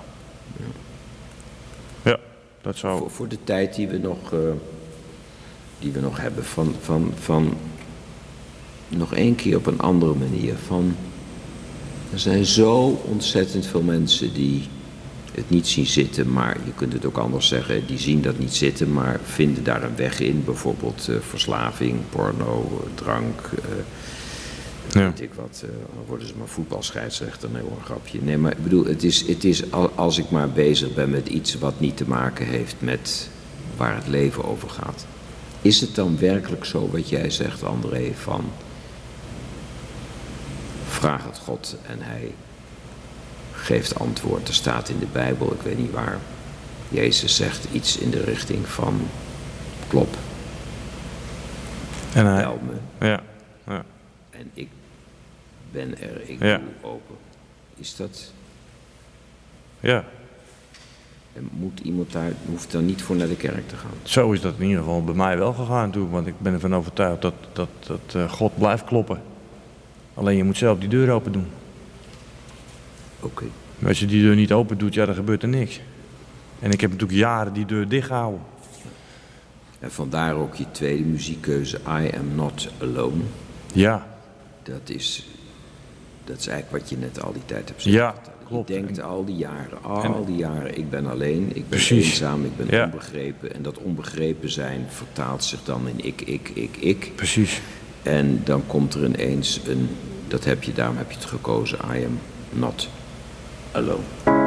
Voor, 3.07 3.29
de 3.29 3.39
tijd 3.45 3.75
die 3.75 3.89
we 3.89 3.99
nog, 3.99 4.33
eh, 4.33 4.39
die 5.79 5.93
we 5.93 6.01
nog 6.01 6.21
hebben. 6.21 6.45
Van, 6.45 6.75
van, 6.81 7.13
van 7.19 7.57
nog 8.89 9.15
één 9.15 9.35
keer 9.35 9.57
op 9.57 9.67
een 9.67 9.81
andere 9.81 10.15
manier. 10.15 10.55
Van, 10.67 10.97
er 12.13 12.19
zijn 12.19 12.45
zo 12.45 13.01
ontzettend 13.05 13.67
veel 13.67 13.83
mensen 13.83 14.35
die 14.35 14.63
het 15.35 15.51
niet 15.51 15.67
zien 15.67 15.87
zitten, 15.87 16.33
maar 16.33 16.57
je 16.65 16.73
kunt 16.75 16.93
het 16.93 17.07
ook 17.07 17.19
anders 17.19 17.49
zeggen, 17.49 17.87
die 17.87 17.99
zien 17.99 18.23
dat 18.23 18.39
niet 18.39 18.55
zitten, 18.55 18.93
maar 18.93 19.21
vinden 19.23 19.65
daar 19.65 19.83
een 19.83 19.97
weg 19.97 20.21
in. 20.21 20.43
Bijvoorbeeld 20.45 21.09
eh, 21.09 21.17
verslaving, 21.21 21.97
porno, 22.11 22.83
eh, 22.83 22.91
drank, 22.95 23.51
Ja. 24.91 25.01
weet 25.05 25.21
ik 25.21 25.35
wat. 25.35 25.61
eh, 25.65 25.69
dan 25.95 26.05
worden 26.07 26.27
ze 26.27 26.35
maar 26.39 26.49
voetbalscheidsrechter, 26.49 27.49
nee 27.53 27.63
hoor, 27.63 27.77
een 27.79 27.85
grapje. 27.85 28.19
Nee, 28.23 28.39
maar 28.39 28.53
ik 28.53 28.63
bedoel, 28.63 28.85
het 28.85 29.03
is, 29.05 29.27
het 29.27 29.45
is 29.45 29.73
al- 29.73 29.93
als 29.95 30.19
ik 30.19 30.31
maar 30.31 30.51
bezig 30.51 30.95
ben 30.95 31.11
met 31.11 31.29
iets 31.29 31.55
wat 31.59 31.81
niet 31.81 31.97
te 31.97 32.09
maken 32.09 32.47
heeft 32.47 32.75
met 32.79 33.29
waar 33.77 33.95
het 33.95 34.07
leven 34.07 34.45
over 34.45 34.71
gaat. 34.71 35.07
Is 35.63 35.81
het 35.81 35.95
dan 35.95 36.19
werkelijk 36.19 36.65
zo 36.65 36.89
wat 36.91 37.09
jij 37.09 37.31
zegt, 37.31 37.65
André, 37.65 38.11
van 38.15 38.45
vraag 40.89 41.25
het 41.25 41.39
God 41.39 41.77
en 41.87 41.99
hij 42.01 42.33
geeft 43.53 43.99
antwoord. 43.99 44.49
Er 44.49 44.55
staat 44.55 44.89
in 44.89 44.99
de 44.99 45.07
Bijbel, 45.13 45.53
ik 45.53 45.61
weet 45.63 45.79
niet 45.79 45.91
waar, 45.93 46.19
Jezus 46.89 47.37
zegt 47.37 47.67
iets 47.73 47.99
in 47.99 48.11
de 48.11 48.23
richting 48.25 48.67
van 48.69 49.01
klop, 49.89 50.17
En 52.15 52.27
hij... 52.27 52.43
bel 52.43 52.61
me 52.67 53.07
Ja. 53.07 53.21
En 55.79 55.91
ben 55.91 56.01
er, 56.01 56.21
ik 56.29 56.43
Ja. 56.43 56.57
doe 56.59 56.91
open. 56.91 57.15
Is 57.77 57.97
dat, 57.97 58.33
Ja. 59.81 60.05
en 61.33 61.49
moet 61.53 61.81
iemand 61.81 62.13
daar, 62.13 62.33
hoeft 62.47 62.73
dan 62.73 62.85
niet 62.87 63.03
voor 63.03 63.17
naar 63.17 63.29
de 63.29 63.37
kerk 63.37 63.69
te 63.69 63.77
gaan? 63.77 63.91
Zo 64.03 64.33
is 64.33 64.41
dat 64.41 64.55
in 64.59 64.63
ieder 64.67 64.79
geval 64.83 65.05
bij 65.05 65.15
mij 65.15 65.39
wel 65.39 65.53
gegaan 65.53 65.87
natuurlijk. 65.87 66.13
Want 66.13 66.27
ik 66.27 66.35
ben 66.41 66.53
ervan 66.53 66.75
overtuigd 66.75 67.23
dat, 67.23 67.35
dat, 67.53 67.69
dat 67.87 68.15
eh, 68.15 68.31
God 68.31 68.57
blijft 68.59 68.85
kloppen. 68.85 69.23
Alleen 70.15 70.37
je 70.37 70.45
moet 70.45 70.57
zelf 70.57 70.79
die 70.79 70.89
deur 70.89 71.11
open 71.11 71.33
doen. 71.33 71.47
Oké. 73.21 73.45
Maar 73.79 73.89
als 73.89 74.01
je 74.01 74.07
die 74.07 74.23
deur 74.23 74.35
niet 74.37 74.53
open 74.53 74.79
doet, 74.79 74.95
ja, 74.95 75.07
dan 75.07 75.15
gebeurt 75.15 75.43
er 75.43 75.49
niks. 75.49 75.81
En 76.61 76.71
ik 76.71 76.81
heb 76.81 76.91
natuurlijk 76.91 77.19
jaren 77.19 77.53
die 77.53 77.67
deur 77.67 77.89
dicht 77.89 78.07
gehouden. 78.07 78.41
En 79.81 79.91
vandaar 79.91 80.35
ook 80.35 80.55
je 80.55 80.71
tweede 80.71 81.05
muziekkeuze, 81.05 81.77
I 81.89 82.11
Am 82.19 82.35
Not 82.35 82.69
Alone. 82.81 83.23
Ja, 83.75 84.07
Dat 84.63 84.89
is, 84.91 85.27
dat 86.29 86.39
is 86.39 86.47
eigenlijk 86.47 86.83
wat 86.83 86.91
je 86.91 86.97
net 86.99 87.23
al 87.23 87.33
die 87.33 87.43
tijd 87.47 87.69
hebt 87.69 87.83
zitten 87.83 88.01
Ja, 88.01 88.15
klopt. 88.47 88.69
Je 88.69 88.75
denkt 88.75 89.03
al 89.03 89.25
die 89.25 89.37
jaren, 89.37 89.83
al 89.83 90.25
die 90.27 90.37
jaren, 90.37 90.79
ik 90.79 90.91
ben 90.91 91.07
alleen, 91.07 91.47
ik 91.49 91.55
ben 91.55 91.65
Precies. 91.69 92.07
eenzaam, 92.11 92.45
ik 92.45 92.57
ben 92.57 92.67
Ja. 92.71 92.85
onbegrepen. 92.85 93.55
En 93.55 93.63
dat 93.63 93.79
onbegrepen 93.79 94.51
zijn 94.51 94.87
vertaalt 94.89 95.45
zich 95.45 95.65
dan 95.65 95.89
in 95.89 96.05
ik, 96.07 96.21
ik, 96.21 96.51
ik, 96.55 96.77
ik. 96.77 97.13
precies. 97.15 97.61
En 98.03 98.41
dan 98.45 98.63
komt 98.67 98.95
er 98.95 99.05
ineens 99.05 99.61
een, 99.67 99.89
dat 100.29 100.45
heb 100.45 100.63
je, 100.63 100.73
daarom 100.73 100.97
heb 100.97 101.11
je 101.11 101.17
het 101.17 101.27
gekozen, 101.27 101.79
I 101.97 102.05
Am 102.05 102.19
Not 102.51 102.89
Alone. 103.73 104.38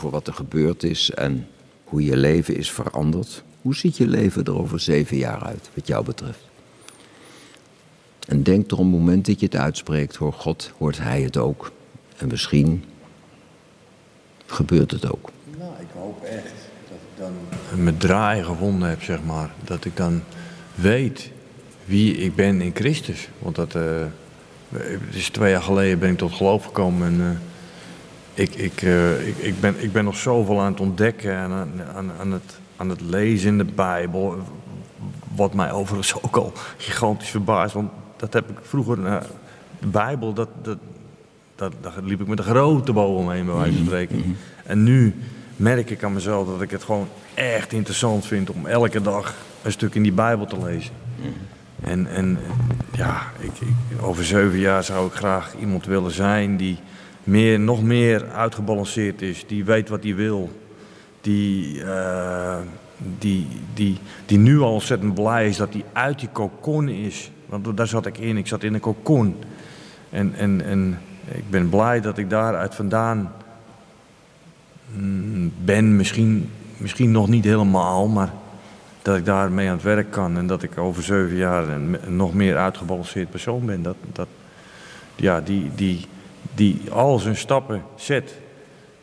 Over 0.00 0.12
wat 0.12 0.26
er 0.26 0.34
gebeurd 0.34 0.82
is 0.82 1.10
en 1.10 1.48
hoe 1.84 2.04
je 2.04 2.16
leven 2.16 2.56
is 2.56 2.70
veranderd. 2.70 3.42
Hoe 3.62 3.74
ziet 3.74 3.96
je 3.96 4.06
leven 4.06 4.44
er 4.44 4.58
over 4.58 4.80
zeven 4.80 5.16
jaar 5.16 5.42
uit, 5.42 5.70
wat 5.74 5.86
jou 5.86 6.04
betreft? 6.04 6.44
En 8.28 8.42
denk 8.42 8.70
er 8.70 8.76
op 8.76 8.84
het 8.84 8.92
moment 8.92 9.26
dat 9.26 9.40
je 9.40 9.46
het 9.46 9.56
uitspreekt, 9.56 10.16
hoor 10.16 10.32
God, 10.32 10.72
hoort 10.78 10.98
Hij 10.98 11.22
het 11.22 11.36
ook. 11.36 11.72
En 12.16 12.28
misschien 12.28 12.84
gebeurt 14.46 14.90
het 14.90 15.12
ook. 15.12 15.30
Nou, 15.58 15.72
ik 15.80 15.86
hoop 15.94 16.22
echt 16.22 16.52
dat 16.88 16.98
ik 16.98 17.18
dan 17.18 17.82
mijn 17.82 17.96
draai 17.96 18.42
gevonden 18.44 18.88
heb, 18.88 19.02
zeg 19.02 19.22
maar. 19.24 19.50
Dat 19.64 19.84
ik 19.84 19.96
dan 19.96 20.22
weet 20.74 21.30
wie 21.84 22.16
ik 22.16 22.34
ben 22.34 22.60
in 22.60 22.74
Christus. 22.74 23.28
Want 23.38 23.56
dat, 23.56 23.74
eh, 23.74 24.04
het 24.68 25.14
is 25.14 25.28
twee 25.28 25.50
jaar 25.50 25.62
geleden 25.62 25.98
ben 25.98 26.10
ik 26.10 26.18
tot 26.18 26.32
geloof 26.32 26.64
gekomen. 26.64 27.06
En, 27.06 27.20
eh, 27.20 27.49
ik, 28.34 28.54
ik, 28.54 28.82
eh, 28.82 29.26
ik, 29.28 29.36
ik, 29.36 29.60
ben, 29.60 29.74
ik 29.82 29.92
ben 29.92 30.04
nog 30.04 30.16
zoveel 30.16 30.60
aan 30.60 30.72
het 30.72 30.80
ontdekken 30.80 31.32
en 31.32 31.50
aan, 31.50 31.70
aan, 31.94 32.10
aan, 32.20 32.32
het, 32.32 32.58
aan 32.76 32.88
het 32.88 33.00
lezen 33.00 33.48
in 33.48 33.58
de 33.58 33.64
Bijbel. 33.64 34.38
Wat 35.34 35.54
mij 35.54 35.72
overigens 35.72 36.22
ook 36.22 36.36
al 36.36 36.52
gigantisch 36.76 37.30
verbaast. 37.30 37.74
Want 37.74 37.90
dat 38.16 38.32
heb 38.32 38.50
ik 38.50 38.56
vroeger... 38.62 38.96
de 39.80 39.86
Bijbel, 39.86 40.32
dat, 40.32 40.48
dat, 40.62 40.78
dat, 41.54 41.72
daar 41.80 41.94
liep 42.02 42.20
ik 42.20 42.26
met 42.26 42.38
een 42.38 42.44
grote 42.44 42.92
boom 42.92 43.16
omheen, 43.16 43.46
bij 43.46 43.54
wijze 43.54 43.76
van 43.76 43.86
spreken. 43.86 44.36
En 44.64 44.82
nu 44.82 45.14
merk 45.56 45.90
ik 45.90 46.04
aan 46.04 46.12
mezelf 46.12 46.48
dat 46.48 46.62
ik 46.62 46.70
het 46.70 46.82
gewoon 46.82 47.08
echt 47.34 47.72
interessant 47.72 48.26
vind 48.26 48.50
om 48.50 48.66
elke 48.66 49.00
dag 49.00 49.34
een 49.62 49.72
stuk 49.72 49.94
in 49.94 50.02
die 50.02 50.12
Bijbel 50.12 50.46
te 50.46 50.62
lezen. 50.62 50.92
En, 51.80 52.06
en 52.06 52.38
ja, 52.92 53.22
ik, 53.38 53.52
ik, 53.60 54.02
over 54.02 54.24
zeven 54.24 54.58
jaar 54.58 54.84
zou 54.84 55.06
ik 55.06 55.12
graag 55.12 55.54
iemand 55.60 55.86
willen 55.86 56.12
zijn 56.12 56.56
die 56.56 56.78
meer, 57.24 57.60
nog 57.60 57.82
meer 57.82 58.30
uitgebalanceerd 58.30 59.22
is, 59.22 59.46
die 59.46 59.64
weet 59.64 59.88
wat 59.88 60.02
hij 60.02 60.14
wil. 60.14 60.50
Die, 61.20 61.84
eh, 61.84 62.56
die, 63.18 63.46
die, 63.74 63.98
die 64.26 64.38
nu 64.38 64.60
al 64.60 64.72
ontzettend 64.72 65.14
blij 65.14 65.48
is 65.48 65.56
dat 65.56 65.72
hij 65.72 65.84
uit 65.92 66.18
die 66.18 66.28
kokon 66.28 66.88
is. 66.88 67.30
Want 67.46 67.76
daar 67.76 67.86
zat 67.86 68.06
ik 68.06 68.18
in, 68.18 68.36
ik 68.36 68.46
zat 68.46 68.62
in 68.62 68.74
een 68.74 68.80
kokon. 68.80 69.36
En, 70.10 70.34
en, 70.36 70.64
en 70.64 70.98
ik 71.32 71.50
ben 71.50 71.68
blij 71.68 72.00
dat 72.00 72.18
ik 72.18 72.30
daaruit 72.30 72.74
vandaan 72.74 73.32
mm, 74.92 75.52
ben. 75.64 75.96
Misschien, 75.96 76.50
misschien 76.76 77.10
nog 77.10 77.28
niet 77.28 77.44
helemaal, 77.44 78.08
maar 78.08 78.32
dat 79.02 79.16
ik 79.16 79.24
daarmee 79.24 79.68
aan 79.68 79.74
het 79.74 79.82
werk 79.82 80.10
kan. 80.10 80.36
En 80.36 80.46
dat 80.46 80.62
ik 80.62 80.78
over 80.78 81.02
zeven 81.02 81.36
jaar 81.36 81.68
een 81.68 81.96
nog 82.08 82.34
meer 82.34 82.56
uitgebalanceerd 82.56 83.30
persoon 83.30 83.66
ben. 83.66 83.82
Dat, 83.82 83.96
dat, 84.12 84.28
ja, 85.16 85.40
die, 85.40 85.70
die, 85.74 86.06
die 86.60 86.80
al 86.90 87.18
zijn 87.18 87.36
stappen 87.36 87.82
zet. 87.96 88.34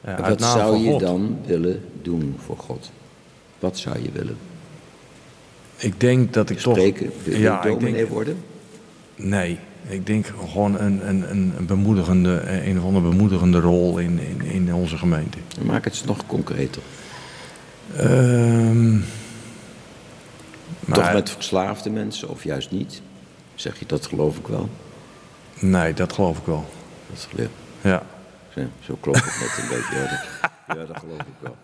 eh, 0.01 0.13
uit 0.15 0.27
Wat 0.27 0.39
naam 0.39 0.57
zou 0.57 0.77
je 0.77 0.91
God. 0.91 0.99
dan 0.99 1.37
willen 1.45 1.83
doen 2.01 2.35
voor 2.45 2.57
God? 2.57 2.91
Wat 3.59 3.77
zou 3.77 4.01
je 4.01 4.11
willen? 4.11 4.37
Ik 5.77 5.99
denk 5.99 6.33
dat 6.33 6.49
ik 6.49 6.57
toch... 6.57 6.75
Spreken? 6.75 7.11
Wil 7.23 7.33
je 7.33 7.39
Ja, 7.39 7.63
ik 7.63 7.79
denk, 7.79 8.07
worden? 8.09 8.37
nee, 9.15 9.57
ik 9.87 10.05
denk 10.05 10.25
gewoon 10.49 10.79
een, 10.79 11.09
een, 11.09 11.31
een 11.31 11.53
een 11.57 11.65
bemoedigende, 11.65 12.41
een 12.65 12.77
of 12.79 12.83
andere 12.85 13.09
bemoedigende 13.09 13.59
rol 13.59 13.97
in, 13.97 14.19
in, 14.19 14.41
in 14.41 14.73
onze 14.73 14.97
gemeente. 14.97 15.37
Maak 15.65 15.83
het 15.83 15.93
eens 15.93 16.03
nog 16.03 16.25
concreter. 16.25 16.81
Ehm, 17.95 18.97
Toch 20.87 20.97
maar- 21.03 21.13
met 21.13 21.29
verslaafde 21.29 21.89
mensen 21.89 22.29
of 22.29 22.43
juist 22.43 22.71
niet? 22.71 23.01
Zeg 23.55 23.79
je 23.79 23.85
dat 23.85 24.05
geloof 24.05 24.37
ik 24.37 24.47
wel? 24.47 24.69
Nee, 25.59 25.93
dat 25.93 26.13
geloof 26.13 26.37
ik 26.37 26.45
wel. 26.45 26.65
Dat 27.09 27.27
geloof 27.29 27.49
Ja. 27.81 28.01
Ja, 28.53 28.67
zo 28.83 28.97
klopt 28.99 29.23
het 29.23 29.39
net 29.39 29.57
een 29.63 29.77
beetje. 29.77 29.95
Ja 29.95 30.09
dat, 30.09 30.77
ja, 30.77 30.85
dat 30.93 30.97
geloof 30.99 31.19
ik 31.19 31.25
wel. 31.39 31.55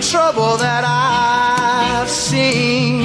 Trouble 0.10 0.58
that 0.58 0.84
I've 0.86 2.10
seen. 2.10 3.03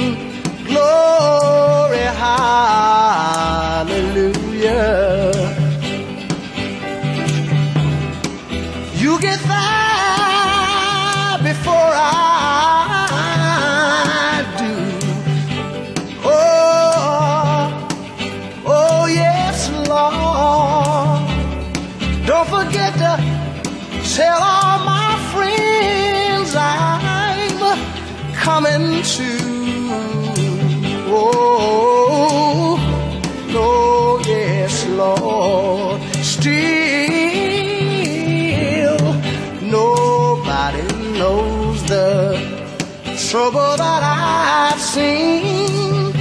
Trouble 43.29 43.77
that 43.77 44.01
I've 44.01 44.81
seen. 44.81 46.11